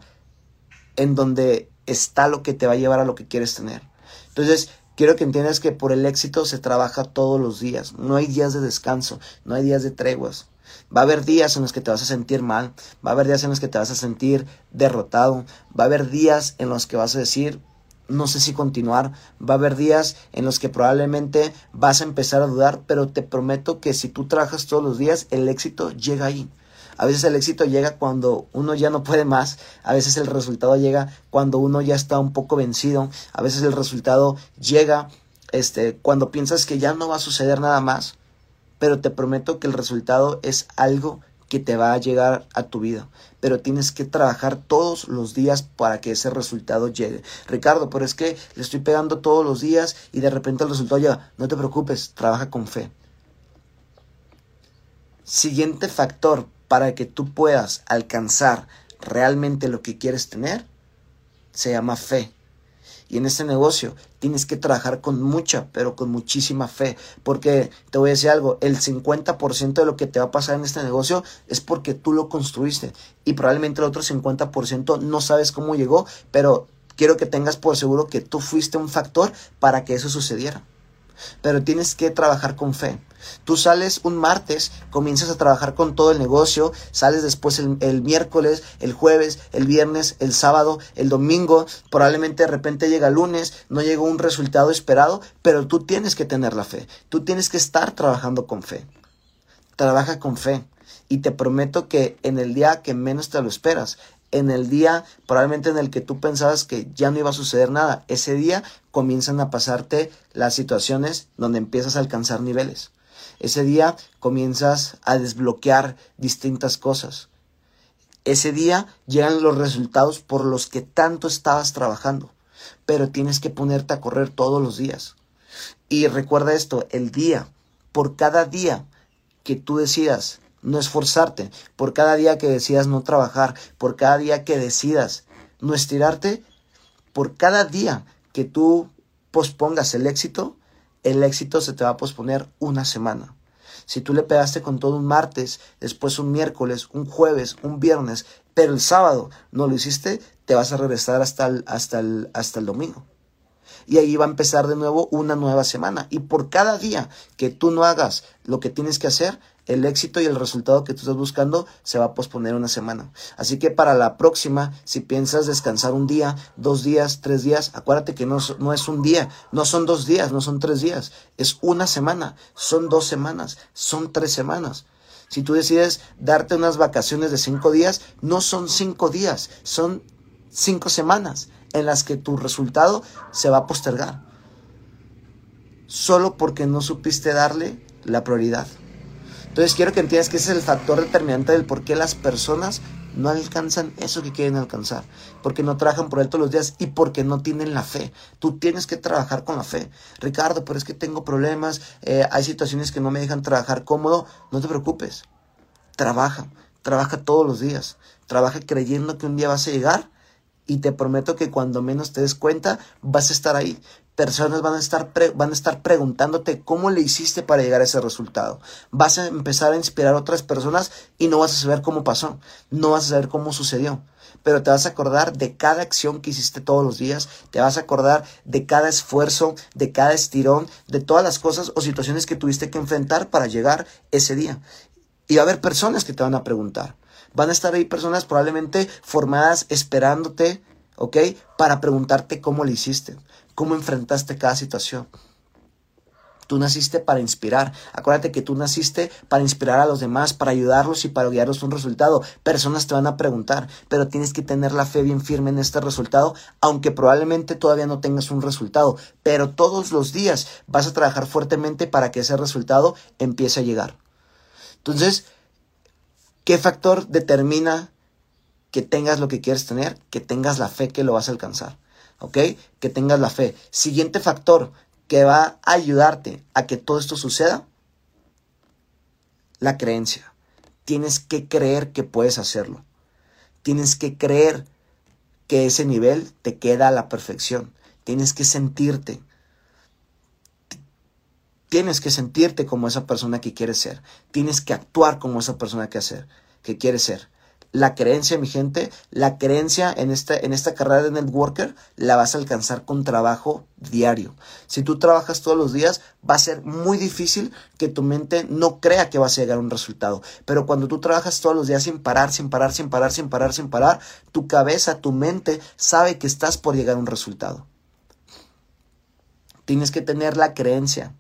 en 0.96 1.16
donde 1.16 1.70
está 1.86 2.30
lo 2.30 2.44
que 2.44 2.54
te 2.54 2.66
va 2.66 2.74
a 2.74 2.78
llevar 2.78 3.02
a 3.02 3.06
lo 3.06 3.16
que 3.16 3.28
quieres 3.28 3.56
tener. 3.56 3.82
Entonces, 4.30 4.70
Quiero 4.96 5.18
que 5.18 5.26
entiendas 5.26 5.60
que 5.60 5.74
por 5.74 5.92
el 5.92 6.06
éxito 6.06 6.46
se 6.46 6.58
trabaja 6.58 7.04
todos 7.04 7.40
los 7.40 7.60
días. 7.60 7.94
No 7.98 8.16
hay 8.16 8.28
días 8.28 8.54
de 8.54 8.62
descanso, 8.62 9.20
no 9.44 9.56
hay 9.56 9.64
días 9.64 9.84
de 9.84 9.92
treguas. 9.92 10.48
Va 10.96 11.02
a 11.02 11.04
haber 11.04 11.26
días 11.26 11.56
en 11.58 11.64
los 11.64 11.74
que 11.74 11.82
te 11.82 11.92
vas 11.92 12.02
a 12.02 12.06
sentir 12.06 12.42
mal, 12.42 12.74
va 13.06 13.12
a 13.12 13.14
haber 13.14 13.28
días 13.28 13.44
en 13.44 13.50
los 13.50 13.60
que 13.60 13.68
te 13.68 13.78
vas 13.78 13.92
a 13.92 13.96
sentir 13.96 14.46
derrotado, 14.72 15.46
va 15.78 15.84
a 15.84 15.88
haber 15.88 16.10
días 16.10 16.56
en 16.60 16.70
los 16.70 16.88
que 16.88 16.96
vas 16.96 17.14
a 17.16 17.20
decir, 17.20 17.60
no 18.08 18.28
sé 18.28 18.40
si 18.40 18.54
continuar, 18.54 19.12
va 19.42 19.56
a 19.56 19.58
haber 19.58 19.76
días 19.76 20.16
en 20.32 20.46
los 20.46 20.60
que 20.60 20.70
probablemente 20.70 21.54
vas 21.74 22.00
a 22.00 22.06
empezar 22.06 22.42
a 22.42 22.48
dudar, 22.48 22.82
pero 22.88 23.10
te 23.10 23.22
prometo 23.22 23.82
que 23.82 23.94
si 23.94 24.08
tú 24.08 24.28
trabajas 24.28 24.66
todos 24.66 24.84
los 24.84 24.98
días, 24.98 25.28
el 25.30 25.50
éxito 25.50 25.92
llega 25.92 26.26
ahí. 26.26 26.50
A 26.98 27.06
veces 27.06 27.24
el 27.26 27.36
éxito 27.36 27.66
llega 27.66 27.98
cuando 27.98 28.48
uno 28.54 28.74
ya 28.74 28.90
no 28.90 29.04
puede 29.04 29.26
más, 29.26 29.60
a 29.84 29.94
veces 29.94 30.18
el 30.18 30.28
resultado 30.28 30.78
llega 30.78 31.14
cuando 31.30 31.58
uno 31.58 31.82
ya 31.82 31.96
está 31.96 32.20
un 32.20 32.32
poco 32.32 32.56
vencido, 32.56 33.10
a 33.34 33.42
veces 33.42 33.64
el 33.64 33.74
resultado 33.74 34.38
llega 34.60 35.10
este, 35.52 35.98
cuando 35.98 36.32
piensas 36.32 36.66
que 36.66 36.80
ya 36.80 36.94
no 36.94 37.08
va 37.10 37.18
a 37.18 37.20
suceder 37.20 37.60
nada 37.60 37.82
más, 37.82 38.16
pero 38.80 39.00
te 39.00 39.10
prometo 39.10 39.60
que 39.60 39.68
el 39.68 39.74
resultado 39.74 40.40
es 40.44 40.68
algo 40.76 41.20
que 41.50 41.60
te 41.60 41.78
va 41.78 41.94
a 41.94 41.98
llegar 41.98 42.48
a 42.54 42.64
tu 42.64 42.80
vida, 42.80 43.08
pero 43.40 43.60
tienes 43.60 43.92
que 43.92 44.06
trabajar 44.06 44.56
todos 44.56 45.08
los 45.08 45.34
días 45.34 45.64
para 45.64 46.02
que 46.02 46.12
ese 46.12 46.30
resultado 46.30 46.88
llegue. 46.88 47.22
Ricardo, 47.48 47.90
pero 47.90 48.06
es 48.06 48.16
que 48.16 48.38
le 48.56 48.62
estoy 48.62 48.80
pegando 48.80 49.20
todos 49.20 49.46
los 49.46 49.62
días 49.62 49.96
y 50.12 50.22
de 50.22 50.30
repente 50.30 50.64
el 50.64 50.70
resultado 50.70 51.00
llega. 51.00 51.32
No 51.38 51.48
te 51.48 51.56
preocupes, 51.56 52.14
trabaja 52.16 52.50
con 52.50 52.68
fe. 52.68 52.90
Siguiente 55.24 55.88
factor 55.88 56.48
para 56.68 56.96
que 56.96 57.06
tú 57.06 57.34
puedas 57.34 57.84
alcanzar 57.88 58.68
realmente 59.00 59.68
lo 59.68 59.82
que 59.82 59.98
quieres 59.98 60.30
tener 60.30 60.66
se 61.52 61.72
llama 61.72 61.96
fe. 61.96 62.32
Y 63.08 63.18
en 63.18 63.26
este 63.26 63.44
negocio 63.44 63.96
tienes 64.20 64.46
que 64.46 64.58
trabajar 64.58 65.00
con 65.00 65.22
mucha, 65.22 65.68
pero 65.72 65.96
con 65.96 66.10
muchísima 66.10 66.68
fe. 66.68 66.98
Porque 67.24 67.70
te 67.92 67.98
voy 67.98 68.10
a 68.10 68.14
decir 68.14 68.30
algo, 68.30 68.58
el 68.62 68.80
50% 68.80 69.74
de 69.74 69.86
lo 69.86 69.96
que 69.96 70.08
te 70.08 70.20
va 70.20 70.26
a 70.26 70.32
pasar 70.32 70.56
en 70.56 70.66
este 70.66 70.82
negocio 70.82 71.24
es 71.48 71.62
porque 71.62 71.94
tú 71.94 72.14
lo 72.14 72.30
construiste. 72.30 72.92
Y 73.24 73.34
probablemente 73.34 73.82
el 73.82 73.88
otro 73.88 74.02
50% 74.02 75.00
no 75.02 75.22
sabes 75.22 75.52
cómo 75.52 75.76
llegó, 75.76 76.08
pero 76.32 76.68
quiero 76.96 77.16
que 77.18 77.28
tengas 77.28 77.58
por 77.58 77.78
seguro 77.78 78.08
que 78.08 78.22
tú 78.22 78.40
fuiste 78.40 78.78
un 78.78 78.90
factor 78.90 79.32
para 79.60 79.86
que 79.86 79.94
eso 79.94 80.10
sucediera. 80.10 80.64
Pero 81.42 81.64
tienes 81.64 81.96
que 81.96 82.10
trabajar 82.10 82.56
con 82.56 82.74
fe. 82.74 83.00
Tú 83.44 83.58
sales 83.58 84.02
un 84.04 84.18
martes, 84.18 84.72
comienzas 84.90 85.30
a 85.30 85.38
trabajar 85.38 85.76
con 85.76 85.96
todo 85.96 86.12
el 86.12 86.20
negocio, 86.20 86.72
sales 86.92 87.24
después 87.24 87.60
el, 87.60 88.02
miércoles, 88.02 88.64
el 88.80 88.94
jueves, 88.94 89.40
el 89.52 89.66
viernes, 89.66 90.16
el 90.20 90.34
sábado, 90.34 90.80
el 90.96 91.10
domingo, 91.10 91.66
probablemente 91.90 92.44
de 92.44 92.48
repente 92.48 92.90
llega 92.90 93.10
lunes, 93.10 93.54
no 93.70 93.82
llega 93.82 94.02
un 94.02 94.20
resultado 94.20 94.72
esperado, 94.72 95.22
pero 95.42 95.68
tú 95.68 95.86
tienes 95.86 96.16
que 96.16 96.26
tener 96.26 96.54
la 96.54 96.64
fe, 96.64 96.88
tú 97.10 97.24
tienes 97.24 97.50
que 97.50 97.58
estar 97.58 97.92
trabajando 97.92 98.48
con 98.48 98.64
fe. 98.64 98.86
Trabaja 99.76 100.20
con 100.20 100.38
fe 100.38 100.64
y 101.10 101.18
te 101.20 101.32
prometo 101.32 101.88
que 101.88 102.18
en 102.24 102.40
el 102.40 102.54
día 102.54 102.82
que 102.82 102.94
menos 102.94 103.30
te 103.30 103.42
lo 103.42 103.50
esperas, 103.50 103.98
en 104.32 104.52
el 104.52 104.70
día 104.70 105.06
probablemente 105.28 105.70
en 105.70 105.78
el 105.78 105.90
que 105.90 106.02
tú 106.02 106.20
pensabas 106.20 106.66
que 106.66 106.88
ya 106.94 107.12
no 107.12 107.20
iba 107.20 107.30
a 107.30 107.34
suceder 107.34 107.72
nada, 107.72 108.04
ese 108.08 108.34
día 108.34 108.64
comienzan 108.92 109.40
a 109.40 109.50
pasarte 109.50 110.12
las 110.34 110.54
situaciones 110.54 111.28
donde 111.38 111.58
empiezas 111.58 111.96
a 111.96 112.00
alcanzar 112.00 112.42
niveles. 112.42 112.92
Ese 113.40 113.64
día 113.64 113.96
comienzas 114.20 114.98
a 115.04 115.18
desbloquear 115.18 115.98
distintas 116.18 116.78
cosas. 116.78 117.30
Ese 118.24 118.52
día 118.52 118.88
llegan 119.06 119.44
los 119.44 119.58
resultados 119.58 120.20
por 120.20 120.46
los 120.46 120.68
que 120.68 120.82
tanto 120.82 121.28
estabas 121.28 121.74
trabajando, 121.74 122.32
pero 122.86 123.10
tienes 123.10 123.40
que 123.40 123.50
ponerte 123.50 123.94
a 123.94 124.02
correr 124.02 124.30
todos 124.30 124.62
los 124.62 124.78
días. 124.78 125.16
Y 125.90 126.08
recuerda 126.08 126.54
esto, 126.54 126.88
el 126.90 127.12
día, 127.12 127.48
por 127.92 128.16
cada 128.16 128.46
día 128.46 128.86
que 129.44 129.56
tú 129.56 129.78
decidas 129.78 130.40
no 130.64 130.80
esforzarte, 130.80 131.52
por 131.76 131.94
cada 131.94 132.16
día 132.16 132.38
que 132.38 132.48
decidas 132.48 132.88
no 132.88 133.04
trabajar, 133.04 133.54
por 133.78 133.96
cada 133.96 134.18
día 134.18 134.44
que 134.44 134.58
decidas 134.58 135.26
no 135.62 135.76
estirarte, 135.76 136.44
por 137.14 137.36
cada 137.36 137.64
día 137.64 138.06
que 138.34 138.44
tú 138.44 138.90
pospongas 139.30 139.94
el 139.94 140.08
éxito, 140.08 140.58
el 141.06 141.24
éxito 141.24 141.62
se 141.62 141.74
te 141.74 141.84
va 141.84 141.92
a 141.92 141.98
posponer 141.98 142.50
una 142.60 142.84
semana. 142.84 143.36
Si 143.86 144.02
tú 144.02 144.14
le 144.14 144.24
pegaste 144.24 144.64
con 144.64 144.80
todo 144.80 144.98
un 144.98 145.06
martes, 145.06 145.60
después 145.80 146.18
un 146.18 146.32
miércoles, 146.32 146.90
un 146.92 147.06
jueves, 147.06 147.58
un 147.62 147.80
viernes, 147.80 148.26
pero 148.56 148.74
el 148.74 148.82
sábado 148.82 149.30
no 149.52 149.68
lo 149.68 149.76
hiciste, 149.76 150.20
te 150.46 150.56
vas 150.56 150.74
a 150.74 150.78
regresar 150.78 151.22
hasta 151.22 151.46
el, 151.46 151.64
hasta 151.68 152.00
el, 152.00 152.32
hasta 152.34 152.60
el 152.60 152.66
domingo. 152.66 153.06
Y 153.86 154.00
ahí 154.00 154.16
va 154.16 154.26
a 154.26 154.30
empezar 154.30 154.66
de 154.66 154.76
nuevo 154.76 155.08
una 155.12 155.36
nueva 155.36 155.64
semana. 155.64 156.08
Y 156.10 156.20
por 156.20 156.50
cada 156.50 156.80
día 156.80 157.10
que 157.38 157.52
tú 157.52 157.70
no 157.70 157.84
hagas 157.84 158.24
lo 158.44 158.60
que 158.60 158.72
tienes 158.72 158.98
que 158.98 159.08
hacer, 159.08 159.40
el 159.68 159.86
éxito 159.86 160.22
y 160.22 160.26
el 160.26 160.36
resultado 160.36 160.84
que 160.84 160.94
tú 160.94 161.02
estás 161.02 161.16
buscando 161.16 161.66
se 161.84 161.98
va 161.98 162.06
a 162.06 162.14
posponer 162.14 162.56
una 162.56 162.68
semana. 162.68 163.12
Así 163.38 163.58
que 163.58 163.72
para 163.72 163.94
la 163.94 164.18
próxima, 164.18 164.74
si 164.84 165.00
piensas 165.00 165.48
descansar 165.48 165.94
un 165.94 166.08
día, 166.08 166.36
dos 166.56 166.84
días, 166.84 167.22
tres 167.22 167.44
días, 167.44 167.72
acuérdate 167.74 168.16
que 168.16 168.26
no, 168.26 168.38
no 168.60 168.74
es 168.74 168.88
un 168.88 169.02
día, 169.02 169.30
no 169.52 169.66
son 169.66 169.86
dos 169.86 170.06
días, 170.06 170.32
no 170.32 170.42
son 170.42 170.60
tres 170.60 170.82
días, 170.82 171.12
es 171.38 171.58
una 171.62 171.88
semana, 171.88 172.36
son 172.54 172.90
dos 172.90 173.06
semanas, 173.06 173.58
son 173.74 174.12
tres 174.12 174.32
semanas. 174.32 174.86
Si 175.28 175.42
tú 175.42 175.54
decides 175.54 176.02
darte 176.20 176.56
unas 176.56 176.78
vacaciones 176.78 177.32
de 177.32 177.38
cinco 177.38 177.72
días, 177.72 178.02
no 178.22 178.42
son 178.42 178.70
cinco 178.70 179.10
días, 179.10 179.50
son 179.64 180.04
cinco 180.52 180.90
semanas 180.90 181.50
en 181.74 181.86
las 181.86 182.04
que 182.04 182.16
tu 182.16 182.38
resultado 182.38 183.04
se 183.32 183.50
va 183.50 183.58
a 183.58 183.68
postergar. 183.68 184.24
Solo 185.88 186.38
porque 186.38 186.68
no 186.68 186.82
supiste 186.82 187.34
darle 187.34 187.84
la 188.04 188.24
prioridad. 188.24 188.68
Entonces 189.56 189.74
quiero 189.74 189.94
que 189.94 190.02
entiendas 190.02 190.28
que 190.28 190.36
ese 190.36 190.52
es 190.52 190.58
el 190.58 190.62
factor 190.62 191.00
determinante 191.00 191.54
del 191.54 191.64
por 191.64 191.86
qué 191.86 191.96
las 191.96 192.14
personas 192.14 192.82
no 193.16 193.30
alcanzan 193.30 193.94
eso 193.96 194.22
que 194.22 194.34
quieren 194.34 194.58
alcanzar, 194.58 195.06
porque 195.42 195.64
no 195.64 195.78
trabajan 195.78 196.10
por 196.10 196.20
él 196.20 196.28
todos 196.28 196.42
los 196.42 196.52
días 196.52 196.76
y 196.78 196.88
porque 196.88 197.24
no 197.24 197.42
tienen 197.42 197.74
la 197.74 197.82
fe. 197.82 198.12
Tú 198.40 198.60
tienes 198.60 198.86
que 198.86 198.98
trabajar 198.98 199.46
con 199.46 199.56
la 199.56 199.64
fe. 199.64 199.90
Ricardo, 200.20 200.66
pero 200.66 200.78
es 200.78 200.84
que 200.84 200.94
tengo 200.94 201.24
problemas, 201.24 201.80
eh, 202.02 202.28
hay 202.32 202.44
situaciones 202.44 202.92
que 202.92 203.00
no 203.00 203.12
me 203.12 203.22
dejan 203.22 203.44
trabajar 203.44 203.86
cómodo. 203.86 204.26
No 204.52 204.60
te 204.60 204.68
preocupes, 204.68 205.24
trabaja, 205.96 206.48
trabaja 206.82 207.24
todos 207.24 207.48
los 207.48 207.62
días, 207.62 207.96
trabaja 208.28 208.60
creyendo 208.60 209.18
que 209.18 209.26
un 209.26 209.38
día 209.38 209.48
vas 209.48 209.70
a 209.70 209.72
llegar 209.72 210.10
y 210.68 210.80
te 210.80 210.92
prometo 210.92 211.38
que 211.38 211.50
cuando 211.50 211.82
menos 211.82 212.12
te 212.12 212.20
des 212.20 212.36
cuenta 212.36 212.78
vas 213.02 213.30
a 213.30 213.34
estar 213.34 213.56
ahí 213.56 213.80
personas 214.16 214.62
van 214.62 214.74
a 214.74 214.80
estar, 214.80 215.12
van 215.36 215.50
a 215.50 215.54
estar 215.54 215.82
preguntándote 215.82 216.62
cómo 216.62 216.90
le 216.90 217.02
hiciste 217.02 217.44
para 217.44 217.62
llegar 217.62 217.82
a 217.82 217.84
ese 217.84 218.00
resultado. 218.02 218.60
Vas 218.92 219.18
a 219.18 219.28
empezar 219.28 219.74
a 219.74 219.78
inspirar 219.78 220.16
a 220.16 220.20
otras 220.20 220.42
personas 220.42 220.92
y 221.18 221.28
no 221.28 221.40
vas 221.40 221.52
a 221.52 221.62
saber 221.62 221.82
cómo 221.82 222.04
pasó, 222.04 222.40
no 222.72 222.92
vas 222.92 223.06
a 223.06 223.10
saber 223.10 223.28
cómo 223.28 223.54
sucedió. 223.54 224.02
Pero 224.44 224.64
te 224.64 224.70
vas 224.70 224.86
a 224.86 224.90
acordar 224.90 225.38
de 225.38 225.56
cada 225.56 225.82
acción 225.82 226.22
que 226.22 226.30
hiciste 226.30 226.62
todos 226.62 226.84
los 226.84 226.98
días, 226.98 227.30
te 227.52 227.60
vas 227.60 227.78
a 227.78 227.82
acordar 227.82 228.24
de 228.46 228.66
cada 228.66 228.90
esfuerzo, 228.90 229.56
de 229.74 229.92
cada 229.92 230.14
estirón, 230.14 230.68
de 230.88 231.02
todas 231.02 231.24
las 231.24 231.40
cosas 231.40 231.72
o 231.76 231.82
situaciones 231.82 232.26
que 232.26 232.36
tuviste 232.36 232.70
que 232.70 232.78
enfrentar 232.78 233.30
para 233.30 233.48
llegar 233.48 233.88
ese 234.12 234.36
día. 234.36 234.60
Y 235.28 235.36
va 235.36 235.42
a 235.42 235.44
haber 235.44 235.62
personas 235.62 236.06
que 236.06 236.14
te 236.14 236.24
van 236.24 236.36
a 236.36 236.44
preguntar. 236.44 236.96
Van 237.34 237.50
a 237.50 237.54
estar 237.54 237.74
ahí 237.74 237.86
personas 237.86 238.26
probablemente 238.26 238.88
formadas 239.02 239.66
esperándote, 239.70 240.62
¿ok? 240.98 241.18
Para 241.58 241.82
preguntarte 241.82 242.42
cómo 242.42 242.64
le 242.64 242.74
hiciste 242.74 243.18
cómo 243.56 243.74
enfrentaste 243.74 244.38
cada 244.38 244.56
situación. 244.56 245.08
Tú 246.48 246.60
naciste 246.60 247.00
para 247.00 247.20
inspirar. 247.20 247.74
Acuérdate 247.92 248.32
que 248.32 248.44
tú 248.44 248.54
naciste 248.54 249.10
para 249.30 249.42
inspirar 249.42 249.80
a 249.80 249.88
los 249.88 250.00
demás, 250.00 250.34
para 250.34 250.52
ayudarlos 250.52 251.04
y 251.04 251.08
para 251.08 251.30
guiarlos 251.30 251.64
a 251.64 251.66
un 251.66 251.72
resultado. 251.72 252.22
Personas 252.44 252.86
te 252.86 252.94
van 252.94 253.08
a 253.08 253.18
preguntar, 253.18 253.68
pero 253.88 254.10
tienes 254.10 254.32
que 254.32 254.44
tener 254.44 254.72
la 254.72 254.86
fe 254.86 255.02
bien 255.02 255.22
firme 255.22 255.50
en 255.50 255.58
este 255.58 255.82
resultado, 255.82 256.36
aunque 256.62 256.92
probablemente 256.92 257.56
todavía 257.56 257.88
no 257.88 258.00
tengas 258.00 258.30
un 258.30 258.44
resultado. 258.44 258.96
Pero 259.24 259.56
todos 259.56 259.92
los 259.92 260.14
días 260.14 260.48
vas 260.68 260.86
a 260.86 260.94
trabajar 260.94 261.26
fuertemente 261.26 261.88
para 261.88 262.12
que 262.12 262.20
ese 262.20 262.38
resultado 262.38 262.94
empiece 263.18 263.62
a 263.62 263.64
llegar. 263.64 263.98
Entonces, 264.78 265.26
¿qué 266.44 266.60
factor 266.60 267.08
determina 267.08 267.90
que 268.76 268.82
tengas 268.82 269.22
lo 269.22 269.30
que 269.30 269.40
quieres 269.40 269.66
tener? 269.66 269.98
Que 270.10 270.20
tengas 270.20 270.60
la 270.60 270.68
fe 270.68 270.90
que 270.90 271.06
lo 271.06 271.14
vas 271.14 271.30
a 271.30 271.32
alcanzar. 271.32 271.78
¿ok? 272.20 272.38
Que 272.82 272.90
tengas 272.90 273.22
la 273.22 273.30
fe. 273.30 273.56
Siguiente 273.72 274.20
factor 274.20 274.74
que 275.08 275.24
va 275.24 275.60
a 275.64 275.72
ayudarte 275.72 276.44
a 276.54 276.68
que 276.68 276.76
todo 276.76 277.00
esto 277.00 277.16
suceda, 277.16 277.66
la 279.60 279.78
creencia. 279.78 280.34
Tienes 280.84 281.22
que 281.22 281.48
creer 281.48 281.94
que 281.94 282.04
puedes 282.04 282.38
hacerlo. 282.38 282.84
Tienes 283.64 283.96
que 283.96 284.18
creer 284.18 284.66
que 285.48 285.66
ese 285.66 285.86
nivel 285.86 286.34
te 286.42 286.58
queda 286.58 286.90
a 286.90 286.92
la 286.92 287.08
perfección. 287.08 287.72
Tienes 288.04 288.34
que 288.34 288.44
sentirte. 288.44 289.22
Tienes 291.70 292.02
que 292.02 292.12
sentirte 292.12 292.66
como 292.66 292.90
esa 292.90 293.08
persona 293.08 293.40
que 293.40 293.54
quieres 293.54 293.78
ser. 293.78 294.02
Tienes 294.32 294.60
que 294.60 294.74
actuar 294.74 295.18
como 295.18 295.40
esa 295.40 295.58
persona 295.58 295.90
que, 295.90 295.98
hacer, 295.98 296.28
que 296.62 296.78
quieres 296.78 297.04
ser 297.04 297.34
la 297.76 297.94
creencia, 297.94 298.38
mi 298.38 298.48
gente, 298.48 298.90
la 299.12 299.38
creencia 299.38 299.94
en 299.96 300.10
esta, 300.10 300.38
en 300.38 300.54
esta 300.54 300.74
carrera 300.74 301.04
de 301.04 301.12
networker 301.12 301.76
la 301.98 302.16
vas 302.16 302.34
a 302.34 302.38
alcanzar 302.38 302.86
con 302.86 303.04
trabajo 303.04 303.66
diario. 303.76 304.34
Si 304.66 304.82
tú 304.82 304.98
trabajas 304.98 305.42
todos 305.42 305.58
los 305.58 305.74
días, 305.74 306.00
va 306.28 306.36
a 306.36 306.40
ser 306.40 306.62
muy 306.62 306.98
difícil 306.98 307.52
que 307.78 307.90
tu 307.90 308.02
mente 308.02 308.46
no 308.50 308.80
crea 308.80 309.10
que 309.10 309.18
vas 309.18 309.38
a 309.38 309.42
llegar 309.42 309.58
a 309.58 309.60
un 309.60 309.70
resultado. 309.70 310.22
Pero 310.46 310.66
cuando 310.66 310.88
tú 310.88 311.02
trabajas 311.02 311.42
todos 311.42 311.54
los 311.54 311.68
días 311.68 311.84
sin 311.84 312.00
parar, 312.00 312.32
sin 312.32 312.50
parar, 312.50 312.72
sin 312.72 312.90
parar, 312.90 313.12
sin 313.12 313.28
parar, 313.30 313.54
sin 313.54 313.70
parar, 313.70 314.00
tu 314.32 314.48
cabeza, 314.48 315.02
tu 315.02 315.12
mente 315.12 315.60
sabe 315.76 316.18
que 316.18 316.28
estás 316.28 316.58
por 316.58 316.78
llegar 316.78 316.96
a 316.96 317.00
un 317.00 317.08
resultado. 317.08 317.68
Tienes 319.66 319.92
que 319.92 320.02
tener 320.02 320.38
la 320.38 320.54
creencia 320.54 321.14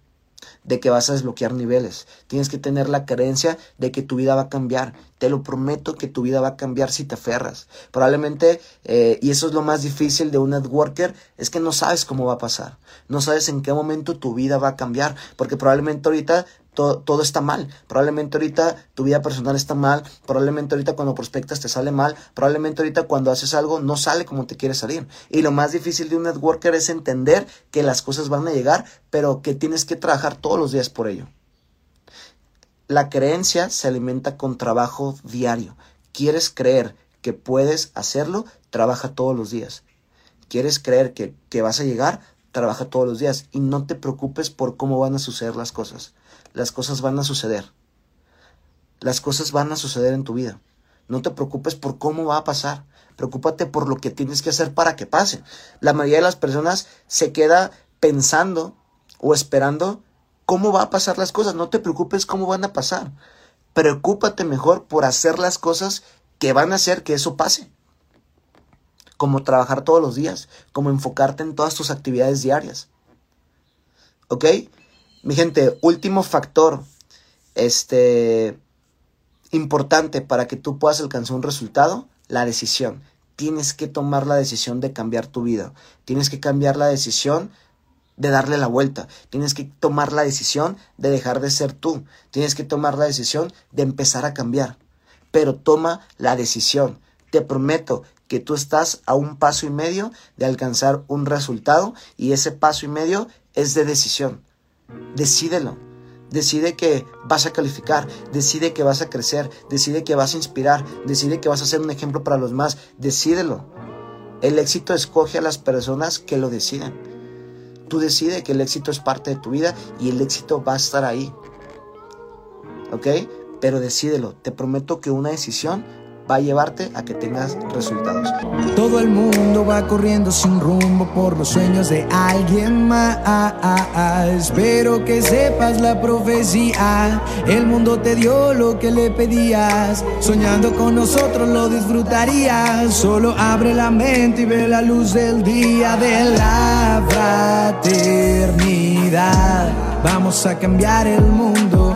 de 0.65 0.79
que 0.79 0.89
vas 0.89 1.09
a 1.09 1.13
desbloquear 1.13 1.53
niveles. 1.53 2.07
Tienes 2.27 2.49
que 2.49 2.57
tener 2.57 2.89
la 2.89 3.05
creencia 3.05 3.57
de 3.77 3.91
que 3.91 4.01
tu 4.01 4.17
vida 4.17 4.35
va 4.35 4.43
a 4.43 4.49
cambiar. 4.49 4.93
Te 5.17 5.29
lo 5.29 5.43
prometo 5.43 5.95
que 5.95 6.07
tu 6.07 6.23
vida 6.23 6.41
va 6.41 6.49
a 6.49 6.57
cambiar 6.57 6.91
si 6.91 7.05
te 7.05 7.15
aferras. 7.15 7.67
Probablemente, 7.91 8.59
eh, 8.83 9.19
y 9.21 9.31
eso 9.31 9.47
es 9.47 9.53
lo 9.53 9.61
más 9.61 9.83
difícil 9.83 10.31
de 10.31 10.37
un 10.37 10.49
networker, 10.49 11.15
es 11.37 11.49
que 11.49 11.59
no 11.59 11.71
sabes 11.71 12.05
cómo 12.05 12.25
va 12.25 12.33
a 12.33 12.37
pasar. 12.37 12.77
No 13.07 13.21
sabes 13.21 13.47
en 13.47 13.61
qué 13.61 13.71
momento 13.73 14.17
tu 14.17 14.33
vida 14.33 14.57
va 14.57 14.69
a 14.69 14.75
cambiar. 14.75 15.15
Porque 15.37 15.57
probablemente 15.57 16.09
ahorita 16.09 16.45
todo, 16.75 17.21
está 17.21 17.41
mal. 17.41 17.67
Probablemente 17.87 18.37
ahorita 18.37 18.75
tu 18.93 19.03
vida 19.03 19.21
personal 19.21 19.55
está 19.55 19.73
mal, 19.73 20.03
probablemente 20.27 20.75
ahorita 20.75 20.95
cuando 20.95 21.15
prospectas 21.15 21.59
te 21.59 21.69
sale 21.69 21.91
mal, 21.91 22.15
probablemente 22.33 22.81
ahorita 22.81 23.03
cuando 23.03 23.31
haces 23.31 23.53
algo 23.53 23.79
no 23.79 23.97
sale 23.97 24.25
como 24.25 24.45
te 24.45 24.57
quiere 24.57 24.75
salir. 24.75 25.07
Y 25.29 25.41
lo 25.41 25.51
más 25.51 25.71
difícil 25.71 26.09
de 26.09 26.17
un 26.17 26.23
networker 26.23 26.75
es 26.75 26.89
entender 26.89 27.47
que 27.71 27.81
las 27.81 28.01
cosas 28.01 28.29
van 28.29 28.47
a 28.47 28.51
llegar, 28.51 28.85
pero 29.09 29.41
que 29.41 29.55
tienes 29.55 29.85
que 29.85 29.95
trabajar 29.95 30.35
todos 30.35 30.59
los 30.59 30.71
días 30.71 30.89
por 30.89 31.07
ello. 31.07 31.27
La 32.87 33.09
creencia 33.09 33.69
se 33.69 33.87
alimenta 33.87 34.37
con 34.37 34.57
trabajo 34.57 35.15
diario. 35.23 35.75
¿Quieres 36.11 36.51
creer 36.51 36.95
que 37.21 37.33
puedes 37.33 37.91
hacerlo? 37.95 38.45
Trabaja 38.69 39.09
todos 39.09 39.35
los 39.35 39.49
días. 39.49 39.83
¿Quieres 40.49 40.77
creer 40.77 41.13
que, 41.13 41.33
que 41.49 41.63
vas 41.63 41.79
a 41.79 41.83
llegar? 41.83 42.21
Trabaja 42.51 42.85
todos 42.85 43.07
los 43.07 43.17
días 43.17 43.47
y 43.51 43.59
no 43.59 43.87
te 43.87 43.95
preocupes 43.95 44.51
por 44.51 44.77
cómo 44.77 44.99
van 44.99 45.15
a 45.15 45.19
suceder 45.19 45.55
las 45.55 45.71
cosas 45.71 46.13
las 46.55 46.71
cosas 46.71 47.01
van 47.01 47.19
a 47.19 47.23
suceder. 47.23 47.71
Las 49.01 49.21
cosas 49.21 49.51
van 49.51 49.71
a 49.71 49.75
suceder 49.75 50.13
en 50.13 50.23
tu 50.23 50.33
vida. 50.33 50.59
No 51.09 51.21
te 51.21 51.29
preocupes 51.29 51.75
por 51.75 51.99
cómo 51.99 52.23
va 52.25 52.37
a 52.37 52.43
pasar. 52.45 52.85
Preocúpate 53.17 53.65
por 53.65 53.87
lo 53.89 53.97
que 53.97 54.09
tienes 54.09 54.41
que 54.41 54.49
hacer 54.49 54.73
para 54.73 54.95
que 54.95 55.05
pase. 55.05 55.43
La 55.81 55.93
mayoría 55.93 56.17
de 56.17 56.23
las 56.23 56.37
personas 56.37 56.87
se 57.07 57.33
queda 57.33 57.71
pensando 57.99 58.73
o 59.19 59.33
esperando 59.33 60.01
cómo 60.45 60.71
va 60.71 60.83
a 60.83 60.89
pasar 60.89 61.17
las 61.17 61.33
cosas. 61.33 61.55
No 61.55 61.69
te 61.69 61.79
preocupes 61.79 62.25
cómo 62.25 62.47
van 62.47 62.63
a 62.63 62.73
pasar. 62.73 63.11
Preocúpate 63.73 64.45
mejor 64.45 64.85
por 64.85 65.03
hacer 65.03 65.39
las 65.39 65.57
cosas 65.57 66.03
que 66.39 66.53
van 66.53 66.71
a 66.71 66.75
hacer 66.75 67.03
que 67.03 67.13
eso 67.13 67.35
pase. 67.35 67.69
Como 69.17 69.43
trabajar 69.43 69.83
todos 69.83 70.01
los 70.01 70.15
días, 70.15 70.47
como 70.71 70.89
enfocarte 70.89 71.43
en 71.43 71.53
todas 71.53 71.75
tus 71.75 71.91
actividades 71.91 72.41
diarias. 72.41 72.87
¿Ok? 74.29 74.45
Mi 75.25 75.33
gente, 75.33 75.75
último 75.81 76.21
factor 76.21 76.83
este, 77.55 78.59
importante 79.49 80.21
para 80.21 80.47
que 80.47 80.55
tú 80.55 80.77
puedas 80.77 81.01
alcanzar 81.01 81.35
un 81.35 81.41
resultado, 81.41 82.07
la 82.27 82.45
decisión. 82.45 83.01
Tienes 83.35 83.73
que 83.73 83.87
tomar 83.87 84.27
la 84.27 84.35
decisión 84.35 84.81
de 84.81 84.93
cambiar 84.93 85.25
tu 85.25 85.41
vida. 85.41 85.73
Tienes 86.05 86.29
que 86.29 86.39
cambiar 86.39 86.77
la 86.77 86.85
decisión 86.85 87.49
de 88.17 88.29
darle 88.29 88.59
la 88.59 88.67
vuelta. 88.67 89.07
Tienes 89.31 89.55
que 89.55 89.63
tomar 89.63 90.13
la 90.13 90.21
decisión 90.21 90.77
de 90.99 91.09
dejar 91.09 91.39
de 91.39 91.49
ser 91.49 91.73
tú. 91.73 92.03
Tienes 92.29 92.53
que 92.53 92.63
tomar 92.63 92.95
la 92.95 93.05
decisión 93.05 93.51
de 93.71 93.81
empezar 93.81 94.25
a 94.25 94.35
cambiar. 94.35 94.77
Pero 95.31 95.55
toma 95.55 96.01
la 96.19 96.35
decisión. 96.35 96.99
Te 97.31 97.41
prometo 97.41 98.03
que 98.27 98.39
tú 98.39 98.53
estás 98.53 99.01
a 99.07 99.15
un 99.15 99.37
paso 99.37 99.65
y 99.65 99.71
medio 99.71 100.11
de 100.37 100.45
alcanzar 100.45 101.01
un 101.07 101.25
resultado 101.25 101.95
y 102.15 102.33
ese 102.33 102.51
paso 102.51 102.85
y 102.85 102.89
medio 102.89 103.27
es 103.55 103.73
de 103.73 103.85
decisión. 103.85 104.45
Decídelo. 105.15 105.77
Decide 106.29 106.75
que 106.75 107.05
vas 107.25 107.45
a 107.45 107.53
calificar, 107.53 108.07
decide 108.33 108.73
que 108.73 108.83
vas 108.83 109.01
a 109.01 109.09
crecer, 109.09 109.49
decide 109.69 110.03
que 110.03 110.15
vas 110.15 110.33
a 110.33 110.37
inspirar, 110.37 110.83
decide 111.05 111.39
que 111.39 111.49
vas 111.49 111.61
a 111.61 111.65
ser 111.65 111.81
un 111.81 111.91
ejemplo 111.91 112.23
para 112.23 112.37
los 112.37 112.51
más, 112.51 112.77
decídelo. 112.97 113.65
El 114.41 114.59
éxito 114.59 114.93
escoge 114.93 115.37
a 115.37 115.41
las 115.41 115.57
personas 115.57 116.19
que 116.19 116.37
lo 116.37 116.49
deciden. 116.49 116.93
Tú 117.87 117.99
decides 117.99 118.43
que 118.43 118.51
el 118.51 118.61
éxito 118.61 118.91
es 118.91 118.99
parte 118.99 119.29
de 119.29 119.35
tu 119.37 119.51
vida 119.51 119.75
y 119.99 120.09
el 120.09 120.19
éxito 120.19 120.63
va 120.63 120.73
a 120.73 120.77
estar 120.77 121.05
ahí. 121.05 121.31
¿Ok? 122.91 123.07
Pero 123.61 123.79
decídelo. 123.79 124.33
Te 124.33 124.51
prometo 124.51 124.99
que 124.99 125.11
una 125.11 125.29
decisión 125.29 125.85
va 126.29 126.35
a 126.35 126.39
llevarte 126.39 126.91
a 126.93 127.03
que 127.03 127.13
tengas 127.13 127.57
resultados. 127.73 128.29
Todo 128.75 128.99
el 128.99 129.09
mundo 129.09 129.65
va 129.65 129.87
corriendo 129.87 130.31
sin 130.31 130.59
rumbo 130.59 131.07
por 131.13 131.37
los 131.37 131.49
sueños 131.49 131.89
de 131.89 132.07
alguien 132.11 132.87
más. 132.87 133.17
Espero 134.29 135.05
que 135.05 135.21
sepas 135.21 135.79
la 135.81 136.01
profecía. 136.01 137.21
El 137.47 137.67
mundo 137.67 137.99
te 137.99 138.15
dio 138.15 138.53
lo 138.53 138.79
que 138.79 138.91
le 138.91 139.11
pedías. 139.11 140.03
Soñando 140.19 140.73
con 140.75 140.95
nosotros 140.95 141.47
lo 141.47 141.69
disfrutarías. 141.69 142.93
Solo 142.93 143.35
abre 143.37 143.73
la 143.73 143.91
mente 143.91 144.41
y 144.41 144.45
ve 144.45 144.67
la 144.67 144.81
luz 144.81 145.13
del 145.13 145.43
día 145.43 145.95
de 145.97 146.31
la 146.31 147.03
fraternidad. 147.81 149.71
Vamos 150.03 150.45
a 150.45 150.57
cambiar 150.57 151.07
el 151.07 151.23
mundo. 151.23 151.95